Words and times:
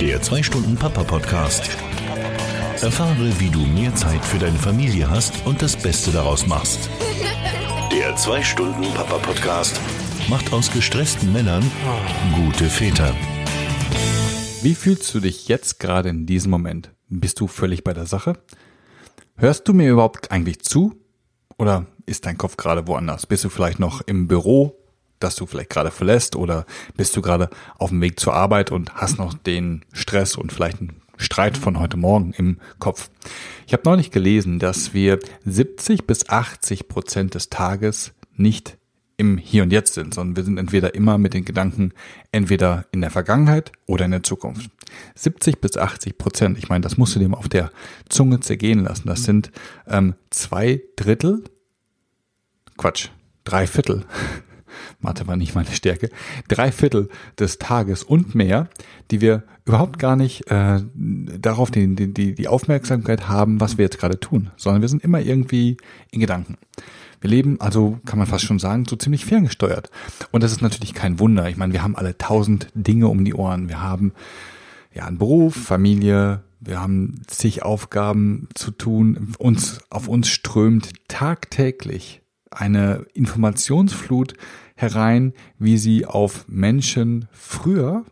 Der 0.00 0.22
2-Stunden-Papa-Podcast. 0.22 1.68
Erfahre, 2.80 3.38
wie 3.38 3.50
du 3.50 3.58
mehr 3.58 3.94
Zeit 3.94 4.24
für 4.24 4.38
deine 4.38 4.56
Familie 4.56 5.10
hast 5.10 5.44
und 5.44 5.60
das 5.60 5.76
Beste 5.76 6.10
daraus 6.10 6.46
machst. 6.46 6.88
Der 7.92 8.16
2-Stunden-Papa-Podcast 8.16 9.78
macht 10.30 10.54
aus 10.54 10.72
gestressten 10.72 11.34
Männern 11.34 11.70
gute 12.34 12.64
Väter. 12.64 13.14
Wie 14.62 14.74
fühlst 14.74 15.14
du 15.14 15.20
dich 15.20 15.48
jetzt 15.48 15.78
gerade 15.78 16.08
in 16.08 16.24
diesem 16.24 16.50
Moment? 16.50 16.92
Bist 17.10 17.38
du 17.38 17.46
völlig 17.46 17.84
bei 17.84 17.92
der 17.92 18.06
Sache? 18.06 18.38
Hörst 19.36 19.68
du 19.68 19.74
mir 19.74 19.90
überhaupt 19.90 20.30
eigentlich 20.30 20.62
zu? 20.62 20.94
Oder 21.58 21.84
ist 22.06 22.24
dein 22.24 22.38
Kopf 22.38 22.56
gerade 22.56 22.88
woanders? 22.88 23.26
Bist 23.26 23.44
du 23.44 23.50
vielleicht 23.50 23.78
noch 23.78 24.00
im 24.00 24.28
Büro 24.28 24.79
das 25.20 25.36
du 25.36 25.46
vielleicht 25.46 25.70
gerade 25.70 25.90
verlässt 25.90 26.34
oder 26.34 26.66
bist 26.96 27.16
du 27.16 27.22
gerade 27.22 27.48
auf 27.78 27.90
dem 27.90 28.00
Weg 28.00 28.18
zur 28.18 28.34
Arbeit 28.34 28.72
und 28.72 28.94
hast 28.94 29.18
noch 29.18 29.34
den 29.34 29.84
Stress 29.92 30.36
und 30.36 30.52
vielleicht 30.52 30.80
einen 30.80 31.00
Streit 31.16 31.58
von 31.58 31.78
heute 31.78 31.96
Morgen 31.96 32.32
im 32.32 32.58
Kopf. 32.78 33.10
Ich 33.66 33.72
habe 33.72 33.82
neulich 33.84 34.10
gelesen, 34.10 34.58
dass 34.58 34.94
wir 34.94 35.18
70 35.44 36.06
bis 36.06 36.28
80 36.28 36.88
Prozent 36.88 37.34
des 37.34 37.50
Tages 37.50 38.12
nicht 38.36 38.78
im 39.18 39.36
Hier 39.36 39.62
und 39.62 39.70
Jetzt 39.70 39.92
sind, 39.92 40.14
sondern 40.14 40.36
wir 40.36 40.44
sind 40.44 40.56
entweder 40.56 40.94
immer 40.94 41.18
mit 41.18 41.34
den 41.34 41.44
Gedanken 41.44 41.92
entweder 42.32 42.86
in 42.90 43.02
der 43.02 43.10
Vergangenheit 43.10 43.70
oder 43.84 44.06
in 44.06 44.12
der 44.12 44.22
Zukunft. 44.22 44.70
70 45.14 45.60
bis 45.60 45.76
80 45.76 46.16
Prozent, 46.16 46.56
ich 46.56 46.70
meine, 46.70 46.80
das 46.80 46.96
musst 46.96 47.14
du 47.14 47.18
dir 47.18 47.28
mal 47.28 47.36
auf 47.36 47.50
der 47.50 47.70
Zunge 48.08 48.40
zergehen 48.40 48.82
lassen. 48.82 49.06
Das 49.06 49.24
sind 49.24 49.52
ähm, 49.86 50.14
zwei 50.30 50.80
Drittel, 50.96 51.44
Quatsch, 52.78 53.10
drei 53.44 53.66
Viertel 53.66 54.06
Mathe 55.00 55.26
war 55.26 55.36
nicht 55.36 55.54
meine 55.54 55.70
Stärke, 55.70 56.10
drei 56.48 56.72
Viertel 56.72 57.08
des 57.38 57.58
Tages 57.58 58.02
und 58.02 58.34
mehr, 58.34 58.68
die 59.10 59.20
wir 59.20 59.44
überhaupt 59.64 59.98
gar 59.98 60.16
nicht 60.16 60.50
äh, 60.50 60.80
darauf 60.94 61.70
die, 61.70 61.94
die, 61.94 62.34
die 62.34 62.48
Aufmerksamkeit 62.48 63.28
haben, 63.28 63.60
was 63.60 63.78
wir 63.78 63.84
jetzt 63.84 63.98
gerade 63.98 64.18
tun, 64.18 64.50
sondern 64.56 64.82
wir 64.82 64.88
sind 64.88 65.04
immer 65.04 65.20
irgendwie 65.20 65.76
in 66.10 66.20
Gedanken. 66.20 66.56
Wir 67.20 67.30
leben 67.30 67.60
also, 67.60 67.98
kann 68.06 68.18
man 68.18 68.26
fast 68.26 68.44
schon 68.44 68.58
sagen, 68.58 68.86
so 68.88 68.96
ziemlich 68.96 69.26
ferngesteuert. 69.26 69.90
Und 70.30 70.42
das 70.42 70.52
ist 70.52 70.62
natürlich 70.62 70.94
kein 70.94 71.18
Wunder. 71.18 71.48
Ich 71.48 71.56
meine, 71.56 71.72
wir 71.72 71.82
haben 71.82 71.94
alle 71.94 72.16
tausend 72.16 72.68
Dinge 72.74 73.08
um 73.08 73.24
die 73.24 73.34
Ohren. 73.34 73.68
Wir 73.68 73.82
haben 73.82 74.12
ja 74.94 75.04
einen 75.04 75.18
Beruf, 75.18 75.54
Familie, 75.54 76.42
wir 76.60 76.80
haben 76.80 77.22
zig 77.26 77.62
Aufgaben 77.62 78.48
zu 78.54 78.70
tun. 78.70 79.34
Uns, 79.38 79.80
auf 79.90 80.08
uns 80.08 80.28
strömt 80.28 80.92
tagtäglich 81.08 82.19
eine 82.50 83.06
Informationsflut 83.14 84.34
herein, 84.74 85.32
wie 85.58 85.78
sie 85.78 86.06
auf 86.06 86.46
Menschen 86.48 87.28
früher 87.32 88.04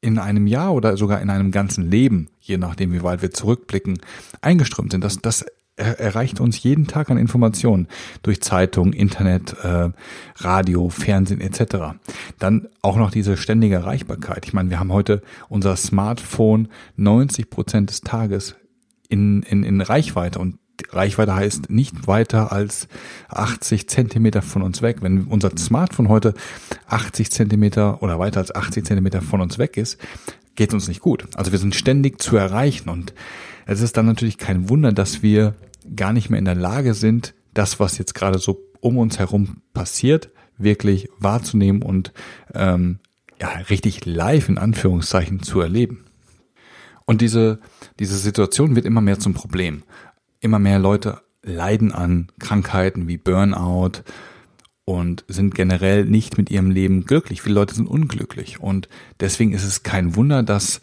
in 0.00 0.18
einem 0.18 0.46
Jahr 0.46 0.72
oder 0.72 0.96
sogar 0.96 1.20
in 1.20 1.30
einem 1.30 1.50
ganzen 1.50 1.90
Leben, 1.90 2.28
je 2.40 2.58
nachdem 2.58 2.92
wie 2.92 3.02
weit 3.02 3.22
wir 3.22 3.32
zurückblicken, 3.32 3.98
eingeströmt 4.40 4.92
sind. 4.92 5.02
Das, 5.02 5.18
das 5.20 5.44
erreicht 5.76 6.40
uns 6.40 6.62
jeden 6.62 6.86
Tag 6.86 7.10
an 7.10 7.18
Informationen 7.18 7.86
durch 8.22 8.40
Zeitung, 8.40 8.92
Internet, 8.92 9.54
äh, 9.62 9.90
Radio, 10.36 10.88
Fernsehen 10.88 11.40
etc. 11.40 11.98
Dann 12.38 12.68
auch 12.80 12.96
noch 12.96 13.10
diese 13.10 13.36
ständige 13.36 13.74
Erreichbarkeit. 13.74 14.46
Ich 14.46 14.54
meine, 14.54 14.70
wir 14.70 14.80
haben 14.80 14.92
heute 14.92 15.22
unser 15.48 15.76
Smartphone 15.76 16.68
90 16.96 17.50
Prozent 17.50 17.90
des 17.90 18.00
Tages 18.00 18.56
in, 19.08 19.42
in, 19.42 19.64
in 19.64 19.80
Reichweite 19.80 20.38
und 20.38 20.58
Reichweite 20.90 21.34
heißt 21.34 21.70
nicht 21.70 22.06
weiter 22.06 22.52
als 22.52 22.88
80 23.28 23.88
Zentimeter 23.88 24.42
von 24.42 24.62
uns 24.62 24.82
weg. 24.82 24.98
Wenn 25.00 25.24
unser 25.24 25.50
Smartphone 25.56 26.08
heute 26.08 26.34
80 26.86 27.30
Zentimeter 27.30 28.02
oder 28.02 28.18
weiter 28.18 28.40
als 28.40 28.54
80 28.54 28.84
Zentimeter 28.84 29.22
von 29.22 29.40
uns 29.40 29.58
weg 29.58 29.76
ist, 29.76 29.98
geht 30.54 30.70
es 30.70 30.74
uns 30.74 30.88
nicht 30.88 31.00
gut. 31.00 31.26
Also 31.34 31.52
wir 31.52 31.58
sind 31.58 31.74
ständig 31.74 32.20
zu 32.20 32.36
erreichen 32.36 32.88
und 32.88 33.14
es 33.66 33.80
ist 33.80 33.96
dann 33.96 34.06
natürlich 34.06 34.38
kein 34.38 34.68
Wunder, 34.68 34.92
dass 34.92 35.22
wir 35.22 35.54
gar 35.94 36.12
nicht 36.12 36.30
mehr 36.30 36.38
in 36.38 36.44
der 36.44 36.54
Lage 36.54 36.94
sind, 36.94 37.34
das, 37.54 37.78
was 37.80 37.98
jetzt 37.98 38.14
gerade 38.14 38.38
so 38.38 38.60
um 38.80 38.98
uns 38.98 39.18
herum 39.18 39.62
passiert, 39.74 40.30
wirklich 40.58 41.08
wahrzunehmen 41.18 41.82
und 41.82 42.12
ähm, 42.54 42.98
ja, 43.40 43.48
richtig 43.70 44.06
live 44.06 44.48
in 44.48 44.58
Anführungszeichen 44.58 45.42
zu 45.42 45.60
erleben. 45.60 46.04
Und 47.04 47.20
diese, 47.20 47.60
diese 48.00 48.18
Situation 48.18 48.74
wird 48.74 48.84
immer 48.84 49.00
mehr 49.00 49.18
zum 49.18 49.34
Problem 49.34 49.82
immer 50.46 50.58
mehr 50.58 50.78
Leute 50.78 51.20
leiden 51.42 51.92
an 51.92 52.28
Krankheiten 52.38 53.06
wie 53.08 53.18
Burnout 53.18 54.02
und 54.84 55.24
sind 55.28 55.54
generell 55.54 56.04
nicht 56.04 56.38
mit 56.38 56.50
ihrem 56.50 56.70
Leben 56.70 57.04
glücklich. 57.04 57.42
Viele 57.42 57.56
Leute 57.56 57.74
sind 57.74 57.88
unglücklich 57.88 58.60
und 58.60 58.88
deswegen 59.20 59.52
ist 59.52 59.64
es 59.64 59.82
kein 59.82 60.16
Wunder, 60.16 60.42
dass 60.42 60.80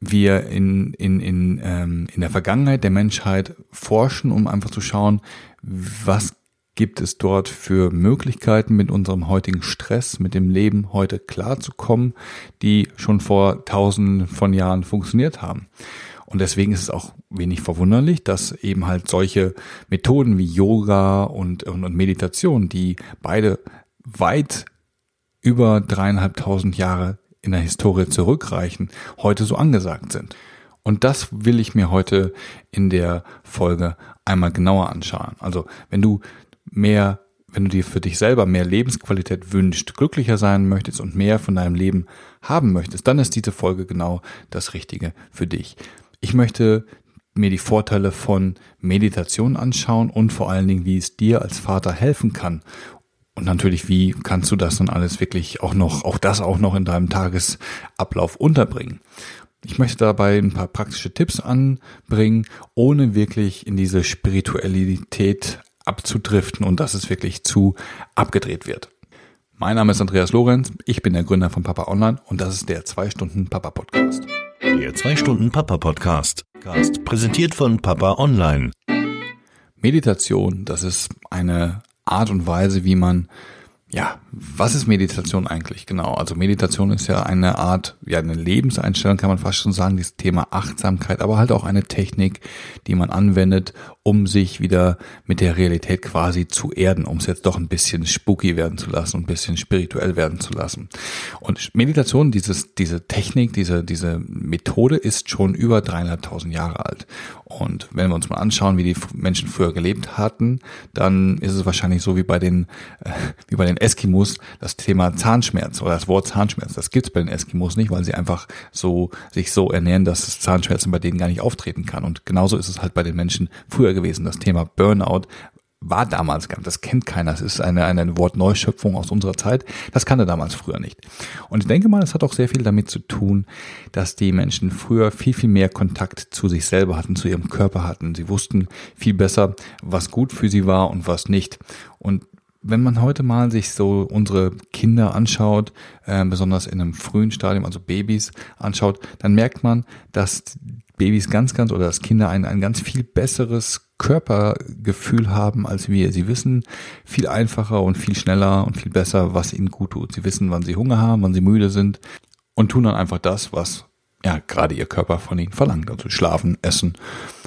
wir 0.00 0.46
in, 0.46 0.92
in, 0.94 1.20
in, 1.20 1.60
ähm, 1.62 2.06
in 2.14 2.20
der 2.20 2.30
Vergangenheit 2.30 2.84
der 2.84 2.90
Menschheit 2.90 3.56
forschen, 3.72 4.30
um 4.30 4.46
einfach 4.46 4.70
zu 4.70 4.80
schauen, 4.80 5.20
was 5.62 6.36
gibt 6.74 7.00
es 7.00 7.16
dort 7.16 7.48
für 7.48 7.90
Möglichkeiten, 7.90 8.76
mit 8.76 8.90
unserem 8.90 9.28
heutigen 9.28 9.62
Stress, 9.62 10.20
mit 10.20 10.34
dem 10.34 10.50
Leben 10.50 10.92
heute 10.92 11.18
klarzukommen, 11.18 12.12
die 12.60 12.88
schon 12.96 13.20
vor 13.20 13.64
tausenden 13.64 14.26
von 14.28 14.52
Jahren 14.52 14.84
funktioniert 14.84 15.40
haben. 15.40 15.68
Und 16.26 16.40
deswegen 16.40 16.72
ist 16.72 16.82
es 16.82 16.90
auch 16.90 17.14
wenig 17.30 17.60
verwunderlich, 17.60 18.24
dass 18.24 18.52
eben 18.52 18.86
halt 18.86 19.08
solche 19.08 19.54
Methoden 19.88 20.38
wie 20.38 20.44
Yoga 20.44 21.22
und, 21.22 21.62
und, 21.62 21.84
und 21.84 21.94
Meditation, 21.94 22.68
die 22.68 22.96
beide 23.22 23.60
weit 24.04 24.66
über 25.40 25.80
dreieinhalbtausend 25.80 26.76
Jahre 26.76 27.18
in 27.42 27.52
der 27.52 27.60
Historie 27.60 28.08
zurückreichen, 28.08 28.90
heute 29.18 29.44
so 29.44 29.54
angesagt 29.54 30.12
sind. 30.12 30.36
Und 30.82 31.04
das 31.04 31.28
will 31.32 31.60
ich 31.60 31.74
mir 31.74 31.90
heute 31.90 32.32
in 32.70 32.90
der 32.90 33.24
Folge 33.42 33.96
einmal 34.24 34.52
genauer 34.52 34.90
anschauen. 34.90 35.36
Also 35.38 35.66
wenn 35.90 36.02
du 36.02 36.20
mehr, 36.64 37.20
wenn 37.48 37.64
du 37.64 37.70
dir 37.70 37.84
für 37.84 38.00
dich 38.00 38.18
selber 38.18 38.46
mehr 38.46 38.64
Lebensqualität 38.64 39.52
wünscht, 39.52 39.94
glücklicher 39.96 40.38
sein 40.38 40.68
möchtest 40.68 41.00
und 41.00 41.14
mehr 41.14 41.38
von 41.38 41.54
deinem 41.54 41.74
Leben 41.74 42.06
haben 42.42 42.72
möchtest, 42.72 43.06
dann 43.06 43.18
ist 43.18 43.34
diese 43.34 43.52
Folge 43.52 43.86
genau 43.86 44.22
das 44.50 44.74
Richtige 44.74 45.12
für 45.30 45.46
dich. 45.46 45.76
Ich 46.26 46.34
möchte 46.34 46.84
mir 47.34 47.50
die 47.50 47.56
Vorteile 47.56 48.10
von 48.10 48.56
Meditation 48.80 49.56
anschauen 49.56 50.10
und 50.10 50.32
vor 50.32 50.50
allen 50.50 50.66
Dingen, 50.66 50.84
wie 50.84 50.96
es 50.96 51.16
dir 51.16 51.40
als 51.40 51.60
Vater 51.60 51.92
helfen 51.92 52.32
kann. 52.32 52.62
Und 53.36 53.44
natürlich, 53.44 53.88
wie 53.88 54.10
kannst 54.10 54.50
du 54.50 54.56
das 54.56 54.78
dann 54.78 54.88
alles 54.88 55.20
wirklich 55.20 55.62
auch 55.62 55.72
noch, 55.72 56.04
auch 56.04 56.18
das 56.18 56.40
auch 56.40 56.58
noch 56.58 56.74
in 56.74 56.84
deinem 56.84 57.10
Tagesablauf 57.10 58.34
unterbringen? 58.34 58.98
Ich 59.64 59.78
möchte 59.78 59.98
dabei 59.98 60.36
ein 60.36 60.52
paar 60.52 60.66
praktische 60.66 61.14
Tipps 61.14 61.38
anbringen, 61.38 62.46
ohne 62.74 63.14
wirklich 63.14 63.64
in 63.64 63.76
diese 63.76 64.02
Spiritualität 64.02 65.60
abzudriften 65.84 66.66
und 66.66 66.80
dass 66.80 66.94
es 66.94 67.08
wirklich 67.08 67.44
zu 67.44 67.76
abgedreht 68.16 68.66
wird. 68.66 68.90
Mein 69.58 69.76
Name 69.76 69.92
ist 69.92 70.02
Andreas 70.02 70.32
Lorenz, 70.32 70.70
ich 70.84 71.00
bin 71.00 71.14
der 71.14 71.24
Gründer 71.24 71.48
von 71.48 71.62
Papa 71.62 71.90
Online 71.90 72.18
und 72.26 72.42
das 72.42 72.52
ist 72.52 72.68
der 72.68 72.84
2 72.84 73.08
Stunden 73.08 73.46
Papa 73.46 73.70
Podcast. 73.70 74.26
Der 74.62 74.94
2-Stunden-Papa-Podcast. 74.94 76.44
Präsentiert 77.06 77.54
von 77.54 77.80
Papa 77.80 78.16
Online. 78.18 78.70
Meditation, 79.76 80.66
das 80.66 80.82
ist 80.82 81.08
eine 81.30 81.82
Art 82.04 82.28
und 82.28 82.46
Weise, 82.46 82.84
wie 82.84 82.96
man 82.96 83.28
ja, 83.96 84.20
was 84.30 84.74
ist 84.74 84.86
Meditation 84.86 85.46
eigentlich 85.46 85.86
genau? 85.86 86.12
Also 86.12 86.34
Meditation 86.34 86.90
ist 86.90 87.06
ja 87.06 87.22
eine 87.22 87.56
Art, 87.56 87.96
ja 88.04 88.18
eine 88.18 88.34
Lebenseinstellung 88.34 89.16
kann 89.16 89.30
man 89.30 89.38
fast 89.38 89.56
schon 89.56 89.72
sagen, 89.72 89.96
dieses 89.96 90.16
Thema 90.16 90.48
Achtsamkeit, 90.50 91.22
aber 91.22 91.38
halt 91.38 91.50
auch 91.50 91.64
eine 91.64 91.82
Technik, 91.82 92.40
die 92.86 92.94
man 92.94 93.08
anwendet, 93.08 93.72
um 94.02 94.26
sich 94.26 94.60
wieder 94.60 94.98
mit 95.24 95.40
der 95.40 95.56
Realität 95.56 96.02
quasi 96.02 96.46
zu 96.46 96.70
erden, 96.72 97.06
um 97.06 97.16
es 97.16 97.26
jetzt 97.26 97.46
doch 97.46 97.56
ein 97.56 97.68
bisschen 97.68 98.04
spooky 98.04 98.56
werden 98.56 98.76
zu 98.76 98.90
lassen, 98.90 99.16
ein 99.16 99.26
bisschen 99.26 99.56
spirituell 99.56 100.14
werden 100.14 100.40
zu 100.40 100.52
lassen. 100.52 100.90
Und 101.40 101.74
Meditation, 101.74 102.30
dieses, 102.30 102.74
diese 102.74 103.08
Technik, 103.08 103.54
diese, 103.54 103.82
diese 103.82 104.20
Methode 104.28 104.96
ist 104.96 105.30
schon 105.30 105.54
über 105.54 105.80
dreieinhalbtausend 105.80 106.52
Jahre 106.52 106.84
alt. 106.84 107.06
Und 107.46 107.88
wenn 107.92 108.08
wir 108.10 108.14
uns 108.14 108.28
mal 108.28 108.36
anschauen, 108.36 108.76
wie 108.76 108.84
die 108.84 108.96
Menschen 109.14 109.48
früher 109.48 109.72
gelebt 109.72 110.18
hatten, 110.18 110.60
dann 110.92 111.38
ist 111.38 111.54
es 111.54 111.64
wahrscheinlich 111.64 112.02
so 112.02 112.16
wie 112.16 112.24
bei 112.24 112.38
den, 112.38 112.66
äh, 113.00 113.10
wie 113.48 113.56
bei 113.56 113.64
den 113.64 113.76
Eskimos 113.86 114.38
das 114.58 114.76
Thema 114.76 115.14
Zahnschmerz 115.14 115.80
oder 115.80 115.92
das 115.92 116.08
Wort 116.08 116.26
Zahnschmerz. 116.26 116.74
Das 116.74 116.90
gibt's 116.90 117.10
bei 117.10 117.20
den 117.20 117.28
Eskimos 117.28 117.76
nicht, 117.76 117.90
weil 117.90 118.02
sie 118.02 118.14
einfach 118.14 118.48
so, 118.72 119.10
sich 119.32 119.52
so 119.52 119.70
ernähren, 119.70 120.04
dass 120.04 120.26
das 120.26 120.40
Zahnschmerzen 120.40 120.90
bei 120.90 120.98
denen 120.98 121.18
gar 121.18 121.28
nicht 121.28 121.40
auftreten 121.40 121.86
kann. 121.86 122.02
Und 122.02 122.26
genauso 122.26 122.56
ist 122.56 122.68
es 122.68 122.82
halt 122.82 122.94
bei 122.94 123.04
den 123.04 123.14
Menschen 123.14 123.48
früher 123.68 123.94
gewesen. 123.94 124.24
Das 124.24 124.40
Thema 124.40 124.64
Burnout 124.64 125.22
war 125.80 126.06
damals 126.06 126.48
gar 126.48 126.56
nicht, 126.58 126.66
das 126.66 126.80
kennt 126.80 127.06
keiner. 127.06 127.32
Es 127.32 127.40
ist 127.40 127.60
eine, 127.60 127.84
eine 127.84 128.16
Wortneuschöpfung 128.16 128.96
aus 128.96 129.10
unserer 129.10 129.34
Zeit. 129.34 129.64
Das 129.92 130.04
kannte 130.04 130.26
damals 130.26 130.54
früher 130.54 130.80
nicht. 130.80 130.98
Und 131.48 131.62
ich 131.62 131.68
denke 131.68 131.88
mal, 131.88 132.02
es 132.02 132.14
hat 132.14 132.24
auch 132.24 132.32
sehr 132.32 132.48
viel 132.48 132.62
damit 132.62 132.90
zu 132.90 132.98
tun, 132.98 133.46
dass 133.92 134.16
die 134.16 134.32
Menschen 134.32 134.70
früher 134.70 135.12
viel, 135.12 135.34
viel 135.34 135.50
mehr 135.50 135.68
Kontakt 135.68 136.20
zu 136.30 136.48
sich 136.48 136.64
selber 136.64 136.96
hatten, 136.96 137.14
zu 137.14 137.28
ihrem 137.28 137.48
Körper 137.48 137.84
hatten. 137.84 138.14
Sie 138.14 138.28
wussten 138.28 138.68
viel 138.96 139.14
besser, 139.14 139.54
was 139.82 140.10
gut 140.10 140.32
für 140.32 140.48
sie 140.48 140.66
war 140.66 140.90
und 140.90 141.06
was 141.06 141.28
nicht. 141.28 141.58
Und 141.98 142.24
wenn 142.68 142.82
man 142.82 143.00
heute 143.00 143.22
mal 143.22 143.50
sich 143.50 143.70
so 143.70 144.02
unsere 144.02 144.52
Kinder 144.72 145.14
anschaut, 145.14 145.72
äh, 146.04 146.24
besonders 146.24 146.66
in 146.66 146.80
einem 146.80 146.94
frühen 146.94 147.30
Stadium, 147.30 147.64
also 147.64 147.80
Babys 147.80 148.32
anschaut, 148.58 149.00
dann 149.18 149.34
merkt 149.34 149.62
man, 149.62 149.84
dass 150.12 150.42
Babys 150.96 151.30
ganz, 151.30 151.54
ganz 151.54 151.72
oder 151.72 151.86
dass 151.86 152.00
Kinder 152.00 152.28
ein, 152.28 152.44
ein 152.44 152.60
ganz 152.60 152.80
viel 152.80 153.02
besseres 153.02 153.90
Körpergefühl 153.98 155.30
haben 155.30 155.66
als 155.66 155.88
wir. 155.88 156.12
Sie 156.12 156.26
wissen 156.26 156.64
viel 157.04 157.28
einfacher 157.28 157.82
und 157.82 157.96
viel 157.96 158.16
schneller 158.16 158.66
und 158.66 158.76
viel 158.76 158.90
besser, 158.90 159.34
was 159.34 159.52
ihnen 159.52 159.70
gut 159.70 159.92
tut. 159.92 160.12
Sie 160.12 160.24
wissen, 160.24 160.50
wann 160.50 160.62
sie 160.62 160.76
Hunger 160.76 160.98
haben, 160.98 161.22
wann 161.22 161.34
sie 161.34 161.40
müde 161.40 161.70
sind 161.70 162.00
und 162.54 162.70
tun 162.70 162.84
dann 162.84 162.94
einfach 162.94 163.18
das, 163.18 163.52
was 163.52 163.84
ja 164.24 164.40
gerade 164.46 164.74
ihr 164.74 164.86
Körper 164.86 165.18
von 165.18 165.38
ihnen 165.38 165.52
verlangt. 165.52 165.90
Also 165.90 166.08
schlafen, 166.08 166.58
essen 166.62 166.94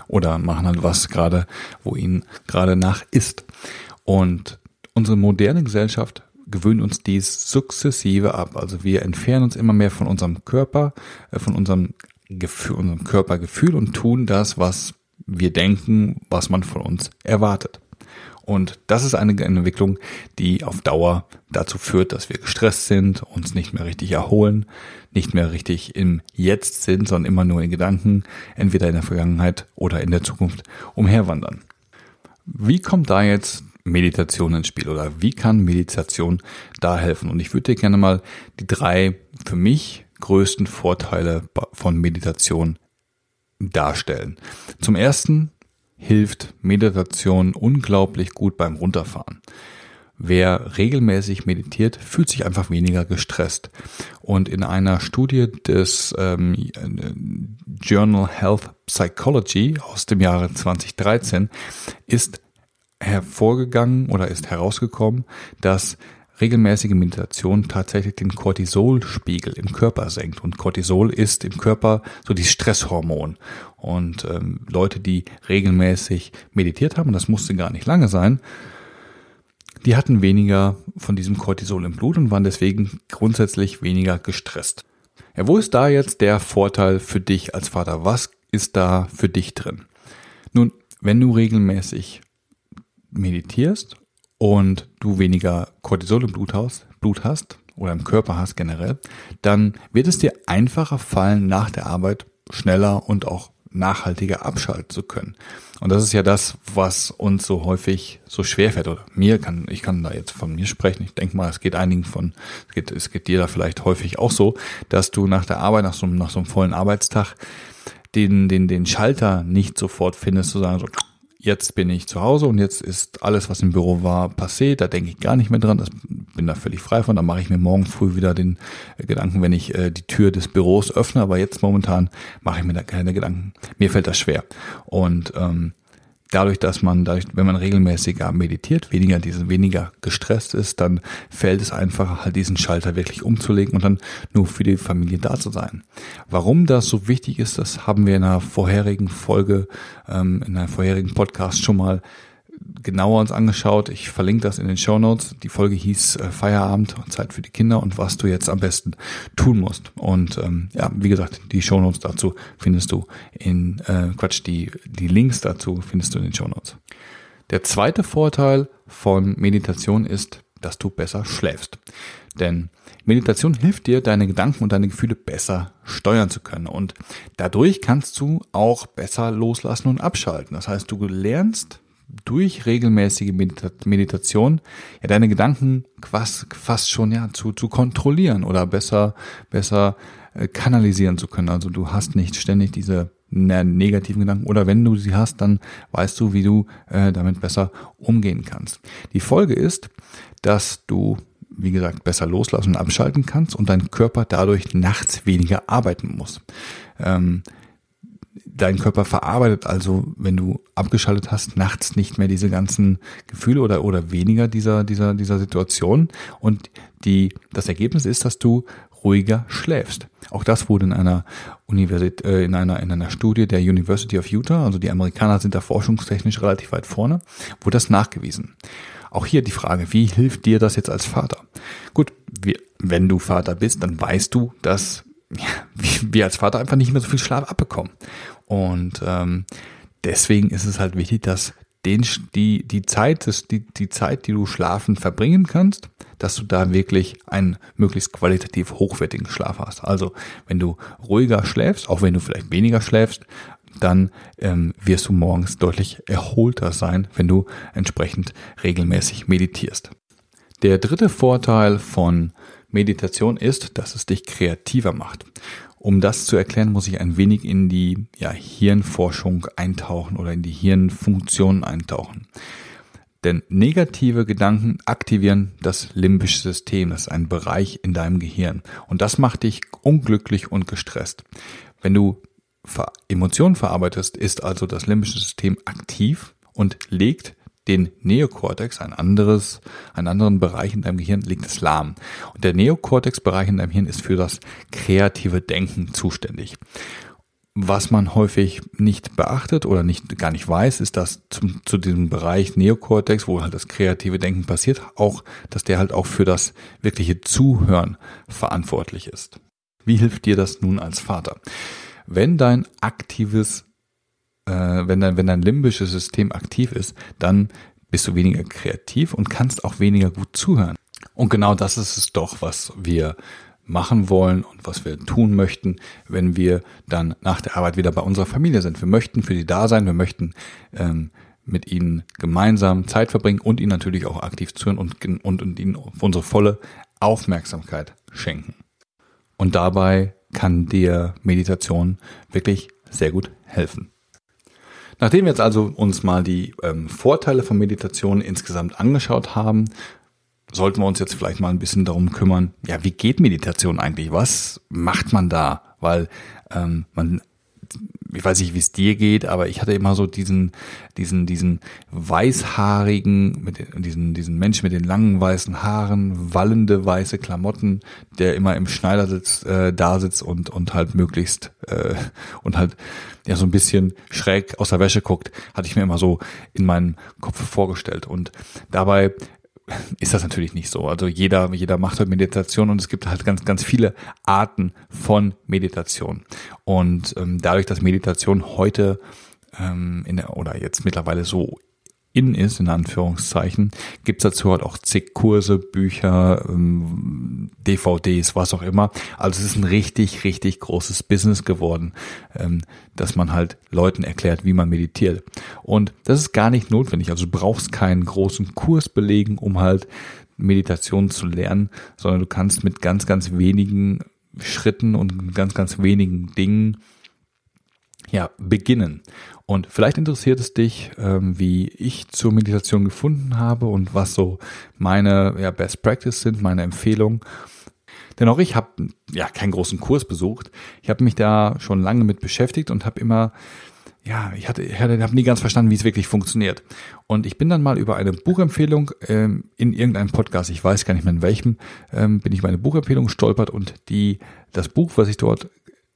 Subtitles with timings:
[0.08, 1.46] oder machen halt was gerade,
[1.84, 3.46] wo ihnen gerade nach ist.
[4.04, 4.59] Und
[5.00, 8.58] unsere moderne Gesellschaft gewöhnt uns dies sukzessive ab.
[8.58, 10.94] Also wir entfernen uns immer mehr von unserem Körper,
[11.32, 11.94] äh, von unserem
[12.28, 14.94] Gefühl, unserem Körpergefühl und tun das, was
[15.26, 17.80] wir denken, was man von uns erwartet.
[18.42, 20.00] Und das ist eine Entwicklung,
[20.38, 24.66] die auf Dauer dazu führt, dass wir gestresst sind, uns nicht mehr richtig erholen,
[25.12, 28.24] nicht mehr richtig im Jetzt sind, sondern immer nur in Gedanken,
[28.56, 30.64] entweder in der Vergangenheit oder in der Zukunft
[30.96, 31.62] umherwandern.
[32.46, 36.42] Wie kommt da jetzt Meditation ins Spiel oder wie kann Meditation
[36.80, 37.30] da helfen?
[37.30, 38.22] Und ich würde dir gerne mal
[38.60, 41.44] die drei für mich größten Vorteile
[41.74, 42.78] von Meditation
[43.60, 44.38] darstellen.
[44.82, 45.52] Zum ersten
[45.98, 49.42] hilft Meditation unglaublich gut beim Runterfahren.
[50.22, 53.70] Wer regelmäßig meditiert, fühlt sich einfach weniger gestresst.
[54.20, 56.58] Und in einer Studie des ähm,
[57.82, 61.50] Journal Health Psychology aus dem Jahre 2013
[62.06, 62.42] ist
[63.00, 65.26] hervorgegangen oder ist herausgekommen,
[65.62, 65.98] dass
[66.42, 70.44] regelmäßige Meditation tatsächlich den Cortisolspiegel im Körper senkt.
[70.44, 73.38] Und Cortisol ist im Körper so die Stresshormon.
[73.76, 78.40] Und ähm, Leute, die regelmäßig meditiert haben, das musste gar nicht lange sein,
[79.86, 84.84] die hatten weniger von diesem Cortisol im Blut und waren deswegen grundsätzlich weniger gestresst.
[85.38, 88.04] Ja, wo ist da jetzt der Vorteil für dich als Vater?
[88.04, 89.86] Was ist da für dich drin?
[90.52, 92.22] Nun, wenn du regelmäßig
[93.12, 93.96] meditierst
[94.38, 99.00] und du weniger Cortisol im Blut hast, Blut hast oder im Körper hast generell,
[99.42, 105.04] dann wird es dir einfacher fallen, nach der Arbeit schneller und auch nachhaltiger abschalten zu
[105.04, 105.36] können.
[105.80, 108.88] Und das ist ja das, was uns so häufig so schwer fällt.
[108.88, 111.04] Oder mir kann, ich kann da jetzt von mir sprechen.
[111.04, 112.34] Ich denke mal, es geht einigen von,
[112.68, 114.56] es geht, es geht dir da vielleicht häufig auch so,
[114.90, 117.36] dass du nach der Arbeit, nach so, nach so einem vollen Arbeitstag,
[118.16, 120.88] den, den, den Schalter nicht sofort findest, zu sagen, so,
[121.40, 124.76] jetzt bin ich zu Hause und jetzt ist alles, was im Büro war, passé.
[124.76, 125.78] Da denke ich gar nicht mehr dran.
[125.78, 125.90] Das
[126.36, 127.16] bin da völlig frei von.
[127.16, 128.58] Da mache ich mir morgen früh wieder den
[128.98, 131.22] Gedanken, wenn ich äh, die Tür des Büros öffne.
[131.22, 132.10] Aber jetzt momentan
[132.42, 133.54] mache ich mir da keine Gedanken.
[133.78, 134.44] Mir fällt das schwer.
[134.86, 135.74] Und ähm,
[136.32, 141.62] dadurch, dass man, dadurch, wenn man regelmäßiger meditiert, weniger diesen, weniger gestresst ist, dann fällt
[141.62, 143.98] es einfacher, halt diesen Schalter wirklich umzulegen und dann
[144.34, 145.84] nur für die Familie da zu sein.
[146.30, 149.68] Warum das so wichtig ist, das haben wir in einer vorherigen Folge,
[150.08, 152.02] ähm, in einer vorherigen Podcast schon mal
[152.82, 153.90] genauer uns angeschaut.
[153.90, 155.36] Ich verlinke das in den Show Notes.
[155.44, 158.60] Die Folge hieß äh, Feierabend und Zeit für die Kinder und was du jetzt am
[158.60, 158.92] besten
[159.36, 159.92] tun musst.
[159.96, 163.06] Und ähm, ja, wie gesagt, die Show Notes dazu findest du
[163.38, 166.78] in äh, Quatsch, die, die Links dazu findest du in den Show Notes.
[167.50, 171.80] Der zweite Vorteil von Meditation ist, dass du besser schläfst.
[172.36, 172.70] Denn
[173.06, 176.68] Meditation hilft dir, deine Gedanken und deine Gefühle besser steuern zu können.
[176.68, 176.94] Und
[177.38, 180.56] dadurch kannst du auch besser loslassen und abschalten.
[180.56, 181.80] Das heißt, du lernst
[182.26, 184.62] durch regelmäßige Medita Meditation
[185.02, 189.16] ja deine Gedanken fast, fast schon ja zu, zu kontrollieren oder besser
[189.50, 189.96] besser
[190.34, 191.50] äh, kanalisieren zu können.
[191.50, 195.60] Also du hast nicht ständig diese ne, negativen Gedanken oder wenn du sie hast, dann
[195.92, 198.80] weißt du, wie du äh, damit besser umgehen kannst.
[199.14, 199.90] Die Folge ist,
[200.42, 201.18] dass du
[201.60, 206.42] wie gesagt, besser loslassen und abschalten kannst und dein Körper dadurch nachts weniger arbeiten muss.
[207.00, 207.44] Ähm,
[208.46, 213.84] dein Körper verarbeitet also, wenn du abgeschaltet hast, nachts nicht mehr diese ganzen Gefühle oder,
[213.84, 216.10] oder weniger dieser, dieser, dieser Situation.
[216.40, 216.70] Und
[217.06, 218.66] die, das Ergebnis ist, dass du
[219.04, 220.08] ruhiger schläfst.
[220.30, 221.26] Auch das wurde in einer
[221.66, 225.56] Universität, äh, in einer, in einer Studie der University of Utah, also die Amerikaner sind
[225.56, 227.22] da forschungstechnisch relativ weit vorne,
[227.62, 228.56] wurde das nachgewiesen.
[229.12, 231.40] Auch hier die Frage, wie hilft dir das jetzt als Vater?
[231.94, 235.04] Gut, wir, wenn du Vater bist, dann weißt du, dass
[235.76, 237.92] wir als Vater einfach nicht mehr so viel Schlaf abbekommen.
[238.46, 239.46] Und ähm,
[240.04, 241.54] deswegen ist es halt wichtig, dass
[241.86, 242.06] den,
[242.36, 246.74] die, die Zeit, das, die, die Zeit, die du schlafen verbringen kannst, dass du da
[246.74, 249.84] wirklich einen möglichst qualitativ hochwertigen Schlaf hast.
[249.84, 250.14] Also
[250.48, 250.76] wenn du
[251.08, 253.26] ruhiger schläfst, auch wenn du vielleicht weniger schläfst,
[253.80, 258.34] dann ähm, wirst du morgens deutlich erholter sein, wenn du entsprechend
[258.64, 259.92] regelmäßig meditierst.
[260.64, 262.34] Der dritte Vorteil von
[262.72, 265.26] Meditation ist, dass es dich kreativer macht.
[265.78, 270.42] Um das zu erklären, muss ich ein wenig in die ja, Hirnforschung eintauchen oder in
[270.42, 272.28] die Hirnfunktion eintauchen.
[273.24, 276.90] Denn negative Gedanken aktivieren das limbische System.
[276.90, 278.62] Das ist ein Bereich in deinem Gehirn.
[278.88, 281.24] Und das macht dich unglücklich und gestresst.
[281.82, 282.22] Wenn du
[283.08, 287.36] Emotionen verarbeitest, ist also das limbische System aktiv und legt
[287.70, 289.62] den Neokortex, ein anderes,
[289.94, 291.96] einen anderen Bereich in deinem Gehirn, liegt es lahm.
[292.34, 294.40] Und der Neokortex-Bereich in deinem Hirn ist für das
[294.72, 296.58] kreative Denken zuständig.
[297.56, 302.10] Was man häufig nicht beachtet oder nicht, gar nicht weiß, ist, dass zum, zu diesem
[302.10, 306.54] Bereich Neokortex, wo halt das kreative Denken passiert, auch, dass der halt auch für das
[306.82, 307.98] wirkliche Zuhören
[308.28, 309.40] verantwortlich ist.
[309.86, 311.38] Wie hilft dir das nun als Vater?
[312.08, 313.66] Wenn dein aktives
[314.50, 317.50] äh, wenn, dein, wenn dein limbisches System aktiv ist, dann
[317.92, 320.76] bist du weniger kreativ und kannst auch weniger gut zuhören.
[321.14, 323.16] Und genau das ist es doch, was wir
[323.66, 325.76] machen wollen und was wir tun möchten,
[326.08, 328.82] wenn wir dann nach der Arbeit wieder bei unserer Familie sind.
[328.82, 330.34] Wir möchten für die da sein, wir möchten
[330.74, 331.12] ähm,
[331.46, 335.76] mit ihnen gemeinsam Zeit verbringen und ihnen natürlich auch aktiv zuhören und, und, und ihnen
[335.76, 336.60] unsere volle
[337.00, 338.56] Aufmerksamkeit schenken.
[339.38, 341.98] Und dabei kann dir Meditation
[342.32, 343.92] wirklich sehr gut helfen.
[345.00, 349.66] Nachdem wir jetzt also uns mal die ähm, Vorteile von Meditation insgesamt angeschaut haben,
[350.52, 354.12] sollten wir uns jetzt vielleicht mal ein bisschen darum kümmern, ja, wie geht Meditation eigentlich?
[354.12, 355.76] Was macht man da?
[355.80, 356.10] Weil
[356.52, 357.22] ähm, man
[358.14, 360.52] ich weiß nicht, wie es dir geht, aber ich hatte immer so diesen,
[360.98, 361.60] diesen, diesen
[361.92, 367.82] weißhaarigen, mit diesen, diesen Mensch mit den langen weißen Haaren, wallende weiße Klamotten,
[368.18, 371.94] der immer im Schneidersitz äh, da sitzt und, und halt möglichst äh,
[372.44, 372.76] und halt
[373.28, 376.20] ja so ein bisschen schräg aus der Wäsche guckt, hatte ich mir immer so
[376.54, 378.08] in meinem Kopf vorgestellt.
[378.08, 378.32] Und
[378.72, 379.14] dabei
[380.00, 380.88] ist das natürlich nicht so.
[380.88, 385.34] Also jeder, jeder macht halt Meditation und es gibt halt ganz, ganz viele Arten von
[385.48, 386.24] Meditation.
[386.64, 389.00] Und ähm, dadurch, dass Meditation heute
[389.60, 391.58] ähm, in der, oder jetzt mittlerweile so
[392.12, 393.72] in ist, in Anführungszeichen,
[394.04, 398.92] gibt's dazu halt auch zig Kurse, Bücher, ähm, DVDs, was auch immer.
[399.18, 401.94] Also es ist ein richtig, richtig großes Business geworden,
[402.36, 402.62] ähm,
[402.96, 405.24] dass man halt Leuten erklärt, wie man meditiert.
[405.62, 407.12] Und das ist gar nicht notwendig.
[407.12, 409.88] Also du brauchst keinen großen Kurs belegen, um halt
[410.36, 414.00] Meditation zu lernen, sondern du kannst mit ganz, ganz wenigen
[414.40, 416.78] Schritten und ganz, ganz wenigen Dingen
[418.10, 419.02] ja, beginnen.
[419.50, 424.38] Und vielleicht interessiert es dich, ähm, wie ich zur Meditation gefunden habe und was so
[424.78, 427.22] meine Best Practice sind, meine Empfehlungen.
[428.20, 430.52] Denn auch ich habe ja keinen großen Kurs besucht.
[430.84, 433.34] Ich habe mich da schon lange mit beschäftigt und habe immer
[434.06, 436.64] ja, ich hatte, ich habe nie ganz verstanden, wie es wirklich funktioniert.
[437.06, 440.94] Und ich bin dann mal über eine Buchempfehlung ähm, in irgendeinem Podcast, ich weiß gar
[440.94, 441.58] nicht mehr in welchem,
[441.92, 444.20] ähm, bin ich über eine Buchempfehlung gestolpert und die,
[444.54, 445.50] das Buch, was ich dort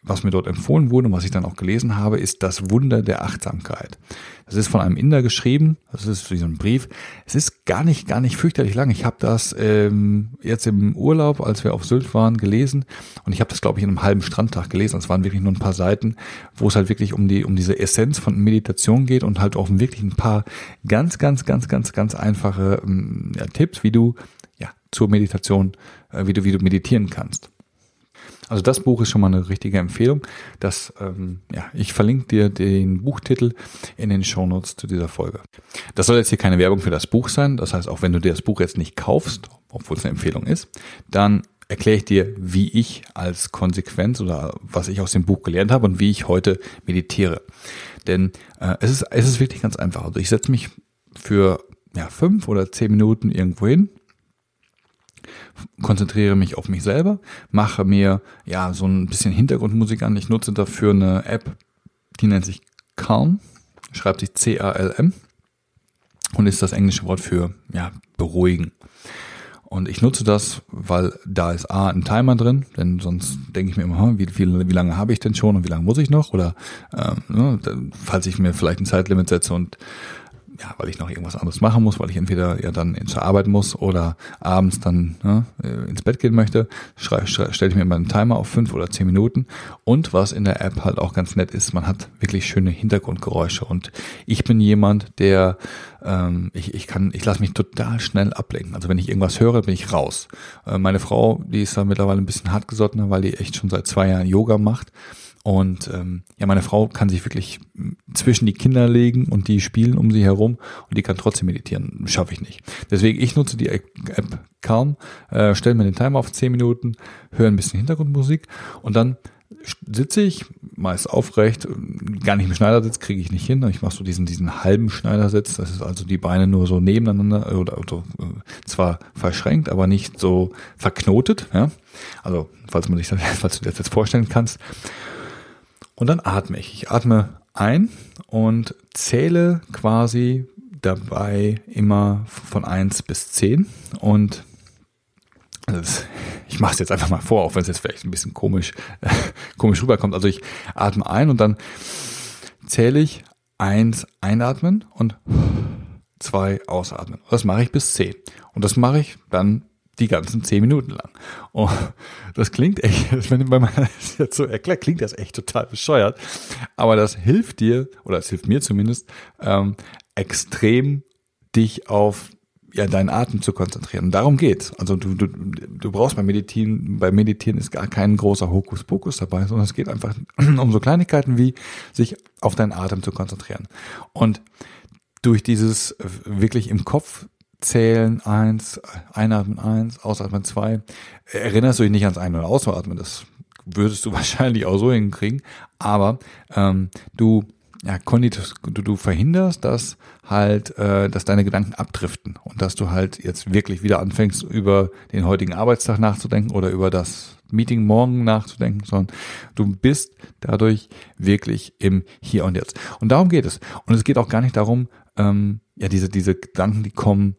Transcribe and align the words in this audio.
was 0.04 0.24
mir 0.24 0.32
dort 0.32 0.48
empfohlen 0.48 0.92
wurde 0.92 1.08
und 1.08 1.14
was 1.14 1.24
ich 1.24 1.32
dann 1.32 1.46
auch 1.46 1.56
gelesen 1.56 1.96
habe, 1.96 2.20
ist 2.20 2.44
das 2.44 2.70
Wunder 2.70 3.02
der 3.02 3.24
Achtsamkeit. 3.24 3.98
Das 4.46 4.56
ist 4.56 4.68
von 4.68 4.82
einem 4.82 4.98
Inder 4.98 5.22
geschrieben, 5.22 5.78
das 5.92 6.06
ist 6.06 6.30
wie 6.30 6.38
so 6.38 6.46
ein 6.46 6.58
Brief. 6.58 6.90
Es 7.26 7.36
ist 7.36 7.66
gar 7.66 7.86
nicht, 7.86 8.08
gar 8.08 8.20
nicht 8.20 8.36
fürchterlich 8.36 8.76
lang. 8.76 8.90
Ich 8.90 9.06
habe 9.06 9.16
das 9.20 9.56
ähm, 9.58 10.32
jetzt 10.42 10.68
im 10.68 10.96
Urlaub, 10.98 11.40
als 11.40 11.64
wir 11.64 11.74
auf 11.74 11.86
Sylt 11.86 12.14
waren, 12.14 12.38
gelesen 12.38 12.86
und 13.26 13.32
ich 13.32 13.40
habe 13.40 13.50
das, 13.50 13.62
glaube 13.62 13.80
ich, 13.80 13.84
in 13.84 13.90
einem 13.90 14.04
halben 14.04 14.22
Strandtag 14.22 14.70
gelesen. 14.70 14.98
Es 14.98 15.08
waren 15.08 15.24
wirklich 15.24 15.42
nur 15.42 15.54
ein 15.54 15.60
paar 15.60 15.74
Seiten, 15.74 16.18
wo 16.56 16.68
es 16.68 16.76
halt 16.76 16.90
wirklich 16.90 17.14
um 17.14 17.30
die, 17.30 17.46
um 17.46 17.56
diese 17.56 17.80
Essenz 17.80 18.20
von 18.20 18.38
Meditation 18.38 19.06
geht 19.06 19.24
und 19.24 19.40
halt 19.40 19.56
auch 19.56 19.70
wirklich 19.72 20.04
ein 20.04 20.16
paar 20.16 20.44
ganz, 20.86 21.18
ganz, 21.18 21.46
ganz, 21.46 21.70
ganz, 21.70 21.94
ganz 21.94 22.14
einfache 22.14 22.82
ähm, 22.84 23.32
ja, 23.38 23.46
Tipps, 23.46 23.84
wie 23.84 23.92
du 23.92 24.16
ja 24.60 24.70
zur 24.92 25.10
Meditation, 25.10 25.72
äh, 26.12 26.28
wie 26.28 26.34
du, 26.34 26.44
wie 26.44 26.52
du 26.52 26.60
meditieren 26.60 27.10
kannst. 27.10 27.53
Also 28.50 28.62
das 28.62 28.82
Buch 28.82 29.02
ist 29.02 29.10
schon 29.10 29.22
mal 29.22 29.28
eine 29.28 29.50
richtige 29.50 29.78
Empfehlung. 29.78 30.26
Das, 30.60 30.94
ähm, 31.00 31.42
ja, 31.54 31.66
ich 31.74 31.94
verlinke 31.94 32.28
dir 32.28 32.50
den 32.50 33.04
Buchtitel 33.04 33.54
in 33.98 34.10
den 34.10 34.24
Shownotes 34.24 34.76
zu 34.76 34.88
dieser 34.88 35.08
Folge. 35.08 35.42
Das 35.96 36.08
soll 36.08 36.18
jetzt 36.18 36.30
hier 36.30 36.38
keine 36.38 36.58
Werbung 36.58 36.80
für 36.80 36.92
das 36.92 37.08
Buch 37.08 37.30
sein. 37.30 37.58
Das 37.58 37.74
heißt, 37.74 37.88
auch 37.88 38.02
wenn 38.02 38.14
du 38.14 38.20
dir 38.20 38.32
das 38.32 38.42
Buch 38.42 38.60
jetzt 38.60 38.78
nicht 38.78 38.96
kaufst, 38.96 39.50
obwohl 39.70 39.98
es 39.98 40.06
eine 40.06 40.12
Empfehlung 40.12 40.44
ist, 40.44 40.70
dann 41.10 41.44
erkläre 41.68 41.98
ich 41.98 42.06
dir, 42.06 42.34
wie 42.38 42.70
ich 42.70 43.04
als 43.14 43.52
Konsequenz 43.52 44.22
oder 44.22 44.54
was 44.62 44.88
ich 44.88 45.02
aus 45.02 45.12
dem 45.12 45.26
Buch 45.26 45.44
gelernt 45.44 45.72
habe 45.72 45.86
und 45.86 46.00
wie 46.00 46.12
ich 46.12 46.28
heute 46.28 46.60
meditiere. 46.86 47.42
Denn 48.06 48.32
äh, 48.60 48.76
es, 48.82 48.92
ist, 48.92 49.04
es 49.12 49.28
ist 49.28 49.40
wirklich 49.40 49.62
ganz 49.62 49.76
einfach. 49.76 50.04
Also 50.04 50.20
ich 50.20 50.30
setze 50.30 50.52
mich 50.52 50.70
für 51.16 51.64
ja, 51.96 52.08
fünf 52.10 52.48
oder 52.48 52.72
zehn 52.72 52.92
Minuten 52.92 53.32
irgendwo 53.32 53.68
hin, 53.68 53.90
konzentriere 55.82 56.36
mich 56.36 56.58
auf 56.58 56.70
mich 56.70 56.84
selber, 56.84 57.20
mache 57.52 57.84
mir 57.84 58.22
ja 58.46 58.74
so 58.74 58.86
ein 58.86 59.08
bisschen 59.08 59.32
Hintergrundmusik 59.32 60.04
an. 60.04 60.16
Ich 60.16 60.30
nutze 60.30 60.52
dafür 60.52 60.92
eine 60.92 61.26
App, 61.26 61.56
die 62.20 62.28
nennt 62.28 62.46
sich 62.46 62.62
Calm, 62.96 63.40
schreibt 63.92 64.20
sich 64.20 64.34
C-A-L-M 64.34 65.14
und 66.36 66.48
ist 66.48 66.62
das 66.62 66.74
englische 66.74 67.06
Wort 67.06 67.20
für 67.20 67.54
ja, 67.72 67.92
beruhigen. 68.18 68.72
Und 69.74 69.90
ich 69.90 70.04
nutze 70.04 70.24
das, 70.24 70.62
weil 70.68 71.18
da 71.26 71.52
ist 71.52 71.66
A 71.72 71.88
ein 71.88 72.04
Timer 72.04 72.36
drin, 72.36 72.68
denn 72.78 73.00
sonst 73.00 73.40
denke 73.56 73.72
ich 73.72 73.78
mir 73.78 73.84
immer, 73.84 74.20
wie, 74.20 74.28
wie, 74.38 74.70
wie 74.70 74.74
lange 74.74 74.98
habe 74.98 75.14
ich 75.14 75.20
denn 75.20 75.34
schon 75.34 75.56
und 75.56 75.66
wie 75.66 75.70
lange 75.70 75.84
muss 75.84 75.98
ich 75.98 76.12
noch? 76.12 76.32
Oder 76.32 76.54
ähm, 76.96 77.24
ne, 77.28 77.60
falls 78.06 78.28
ich 78.28 78.38
mir 78.38 78.54
vielleicht 78.54 78.82
ein 78.82 78.86
Zeitlimit 78.86 79.30
setze 79.30 79.56
und 79.56 79.80
ja, 80.60 80.76
weil 80.78 80.90
ich 80.90 81.00
noch 81.00 81.10
irgendwas 81.10 81.36
anderes 81.36 81.62
machen 81.62 81.84
muss, 81.84 82.00
weil 82.00 82.10
ich 82.10 82.18
entweder 82.18 82.62
ja 82.64 82.72
dann 82.72 82.98
zur 83.08 83.24
Arbeit 83.24 83.48
muss 83.48 83.76
oder 83.76 84.18
abends 84.40 84.80
dann 84.80 85.16
ne, 85.24 85.46
äh, 85.64 85.90
ins 85.90 86.02
Bett 86.02 86.20
gehen 86.20 86.34
möchte, 86.34 86.68
stelle 86.96 87.26
ich 87.26 87.76
mir 87.76 87.86
mal 87.86 87.96
einen 87.96 88.08
Timer 88.08 88.38
auf 88.38 88.48
fünf 88.48 88.74
oder 88.74 88.90
zehn 88.90 89.06
Minuten. 89.06 89.48
Und 89.84 90.14
was 90.14 90.32
in 90.32 90.44
der 90.44 90.62
App 90.62 90.84
halt 90.84 90.98
auch 91.00 91.14
ganz 91.14 91.36
nett 91.36 91.52
ist, 91.52 91.74
man 91.74 91.88
hat 91.88 92.10
wirklich 92.20 92.46
schöne 92.46 92.70
Hintergrundgeräusche. 92.70 93.66
Und 93.66 93.92
ich 94.26 94.44
bin 94.44 94.60
jemand, 94.60 95.20
der 95.20 95.58
ähm, 96.04 96.52
ich, 96.54 96.74
ich 96.74 96.88
kann, 96.88 97.12
ich 97.14 97.26
lasse 97.26 97.40
mich 97.40 97.54
total 97.54 98.00
schnell 98.00 98.34
ablenken. 98.34 98.76
Also 98.76 98.90
wenn 98.90 98.98
ich 98.98 99.10
irgendwas 99.10 99.40
höre, 99.40 99.62
bin 99.62 99.74
ich 99.74 99.92
raus. 99.92 100.28
Äh, 100.66 100.78
meine 100.78 101.00
Frau, 101.00 101.42
die 101.46 101.64
ist 101.64 101.78
da 101.78 101.86
mittlerweile 101.86 102.22
ein 102.22 102.26
bisschen 102.26 102.52
hartgesottener, 102.52 103.10
weil 103.10 103.22
die 103.22 103.36
echt 103.36 103.56
schon 103.56 103.70
seit 103.70 103.88
zwei 103.88 104.10
Jahren 104.10 104.28
Yoga 104.28 104.58
macht. 104.58 104.92
Und 105.44 105.90
ähm, 105.94 106.24
ja, 106.38 106.46
meine 106.46 106.62
Frau 106.62 106.88
kann 106.88 107.10
sich 107.10 107.26
wirklich 107.26 107.60
zwischen 108.14 108.46
die 108.46 108.54
Kinder 108.54 108.88
legen 108.88 109.26
und 109.26 109.50
die 109.50 109.60
spielen 109.60 109.98
um 109.98 110.10
sie 110.10 110.24
herum 110.24 110.58
und 110.90 110.98
die 110.98 111.02
kann 111.02 111.18
trotzdem 111.18 111.48
meditieren. 111.48 112.06
Schaffe 112.06 112.34
ich 112.34 112.40
nicht. 112.40 112.62
Deswegen, 112.90 113.22
ich 113.22 113.36
nutze 113.36 113.58
die 113.58 113.68
App 113.68 113.84
Calm, 114.62 114.96
äh, 115.30 115.54
stelle 115.54 115.76
mir 115.76 115.84
den 115.84 115.96
Timer 115.96 116.20
auf 116.20 116.32
10 116.32 116.50
Minuten, 116.50 116.94
höre 117.32 117.50
ein 117.50 117.58
bisschen 117.58 117.80
Hintergrundmusik 117.80 118.48
und 118.82 118.96
dann 118.96 119.18
sitze 119.86 120.22
ich 120.22 120.46
meist 120.76 121.10
aufrecht, 121.10 121.68
gar 122.24 122.38
nicht 122.38 122.48
im 122.48 122.56
Schneidersitz 122.56 123.00
kriege 123.00 123.22
ich 123.22 123.32
nicht 123.32 123.46
hin. 123.46 123.62
Ich 123.70 123.82
mache 123.82 123.96
so 123.96 124.04
diesen 124.04 124.26
diesen 124.26 124.64
halben 124.64 124.90
Schneidersitz, 124.90 125.58
das 125.58 125.72
ist 125.72 125.82
also 125.82 126.06
die 126.06 126.18
Beine 126.18 126.48
nur 126.48 126.68
so 126.68 126.80
nebeneinander 126.80 127.58
oder, 127.58 127.78
oder 127.78 128.04
zwar 128.66 129.00
verschränkt, 129.14 129.70
aber 129.70 129.88
nicht 129.88 130.20
so 130.20 130.52
verknotet. 130.78 131.48
Ja? 131.54 131.70
Also 132.24 132.50
falls 132.70 132.88
man 132.88 132.98
sich 132.98 133.10
das, 133.10 133.20
falls 133.40 133.60
du 133.60 133.66
dir 133.66 133.72
das 133.72 133.80
jetzt 133.80 133.94
vorstellen 133.94 134.30
kannst. 134.30 134.58
Und 136.04 136.08
dann 136.08 136.20
atme 136.22 136.60
ich. 136.60 136.74
Ich 136.74 136.92
atme 136.92 137.30
ein 137.54 137.88
und 138.28 138.76
zähle 138.94 139.62
quasi 139.72 140.50
dabei 140.82 141.62
immer 141.66 142.26
von 142.26 142.66
eins 142.66 143.02
bis 143.02 143.32
zehn 143.32 143.68
und 144.02 144.44
das, 145.66 146.04
ich 146.50 146.60
mache 146.60 146.74
es 146.74 146.80
jetzt 146.80 146.92
einfach 146.92 147.08
mal 147.08 147.22
vor, 147.22 147.46
auch 147.46 147.56
wenn 147.56 147.62
es 147.62 147.70
jetzt 147.70 147.80
vielleicht 147.80 148.04
ein 148.04 148.12
bisschen 148.12 148.34
komisch, 148.34 148.74
komisch 149.58 149.82
rüberkommt. 149.82 150.14
Also 150.14 150.28
ich 150.28 150.42
atme 150.76 151.10
ein 151.10 151.30
und 151.30 151.40
dann 151.40 151.56
zähle 152.68 153.00
ich 153.00 153.24
eins 153.58 154.06
einatmen 154.20 154.84
und 154.92 155.18
zwei 156.20 156.60
ausatmen. 156.68 157.22
Das 157.30 157.46
mache 157.46 157.64
ich 157.64 157.72
bis 157.72 157.94
zehn. 157.94 158.14
Und 158.54 158.66
das 158.66 158.76
mache 158.76 159.00
ich 159.00 159.16
dann 159.30 159.64
die 160.00 160.08
ganzen 160.08 160.44
zehn 160.44 160.62
Minuten 160.62 160.92
lang. 160.92 161.10
Und 161.52 161.72
das 162.34 162.52
klingt 162.52 162.84
echt, 162.84 163.12
wenn 163.30 163.48
man 163.48 163.70
das 163.76 164.18
jetzt 164.18 164.36
so 164.36 164.46
erklärt, 164.46 164.82
klingt 164.82 165.02
das 165.02 165.18
echt 165.18 165.36
total 165.36 165.68
bescheuert. 165.68 166.20
Aber 166.76 166.96
das 166.96 167.16
hilft 167.16 167.60
dir, 167.60 167.88
oder 168.04 168.18
es 168.18 168.30
hilft 168.30 168.48
mir 168.48 168.62
zumindest, 168.62 169.10
ähm, 169.40 169.76
extrem 170.16 171.04
dich 171.56 171.90
auf 171.90 172.30
ja, 172.74 172.88
deinen 172.88 173.10
Atem 173.10 173.42
zu 173.44 173.54
konzentrieren. 173.54 174.06
Und 174.06 174.12
darum 174.12 174.36
geht's. 174.38 174.74
Also 174.80 174.96
du, 174.96 175.14
du, 175.14 175.28
du 175.28 175.92
brauchst 175.92 176.16
beim 176.16 176.26
Meditieren, 176.26 176.98
beim 176.98 177.14
Meditieren 177.14 177.60
ist 177.60 177.72
gar 177.72 177.86
kein 177.86 178.18
großer 178.18 178.50
Hokuspokus 178.50 179.18
dabei, 179.18 179.46
sondern 179.46 179.66
es 179.66 179.76
geht 179.76 179.90
einfach 179.90 180.16
um 180.38 180.72
so 180.72 180.80
Kleinigkeiten 180.80 181.38
wie 181.38 181.54
sich 181.92 182.16
auf 182.42 182.56
deinen 182.56 182.72
Atem 182.72 183.04
zu 183.04 183.12
konzentrieren. 183.12 183.68
Und 184.12 184.42
durch 185.22 185.44
dieses 185.44 185.96
wirklich 186.26 186.70
im 186.70 186.84
Kopf 186.84 187.28
zählen, 187.64 188.22
eins, 188.22 188.80
einatmen 189.14 189.60
eins, 189.60 190.00
ausatmen 190.00 190.44
zwei, 190.44 190.82
erinnerst 191.32 191.80
du 191.80 191.84
dich 191.84 191.92
nicht 191.92 192.06
ans 192.06 192.18
Ein- 192.18 192.36
oder 192.36 192.46
Ausatmen. 192.46 192.98
Das 192.98 193.26
würdest 193.66 194.06
du 194.06 194.12
wahrscheinlich 194.14 194.66
auch 194.66 194.78
so 194.78 194.92
hinkriegen. 194.92 195.42
Aber 195.80 196.20
ähm, 196.56 196.90
du 197.14 197.46
ja, 197.86 197.98
du, 198.00 198.82
du 198.82 198.96
verhinderst, 198.96 199.66
dass 199.66 199.98
halt, 200.24 200.78
äh, 200.78 201.10
dass 201.10 201.26
deine 201.26 201.44
Gedanken 201.44 201.74
abdriften 201.74 202.40
und 202.46 202.62
dass 202.62 202.76
du 202.76 202.90
halt 202.92 203.22
jetzt 203.22 203.54
wirklich 203.54 203.84
wieder 203.84 204.00
anfängst, 204.00 204.42
über 204.44 204.90
den 205.12 205.26
heutigen 205.26 205.54
Arbeitstag 205.54 206.00
nachzudenken 206.00 206.52
oder 206.52 206.70
über 206.70 206.90
das 206.90 207.38
Meeting 207.52 207.86
morgen 207.86 208.24
nachzudenken, 208.24 208.86
sondern 208.86 209.16
du 209.56 209.76
bist 209.76 210.16
dadurch 210.40 210.88
wirklich 211.18 211.74
im 211.80 212.04
Hier 212.22 212.46
und 212.46 212.56
Jetzt. 212.56 212.80
Und 213.02 213.10
darum 213.10 213.28
geht 213.28 213.46
es. 213.46 213.60
Und 213.86 213.96
es 213.96 214.06
geht 214.06 214.18
auch 214.18 214.30
gar 214.30 214.42
nicht 214.42 214.56
darum, 214.56 214.88
ähm, 215.18 215.60
ja, 215.76 215.90
diese, 215.90 216.08
diese 216.08 216.36
Gedanken, 216.36 216.84
die 216.84 216.92
kommen, 216.92 217.36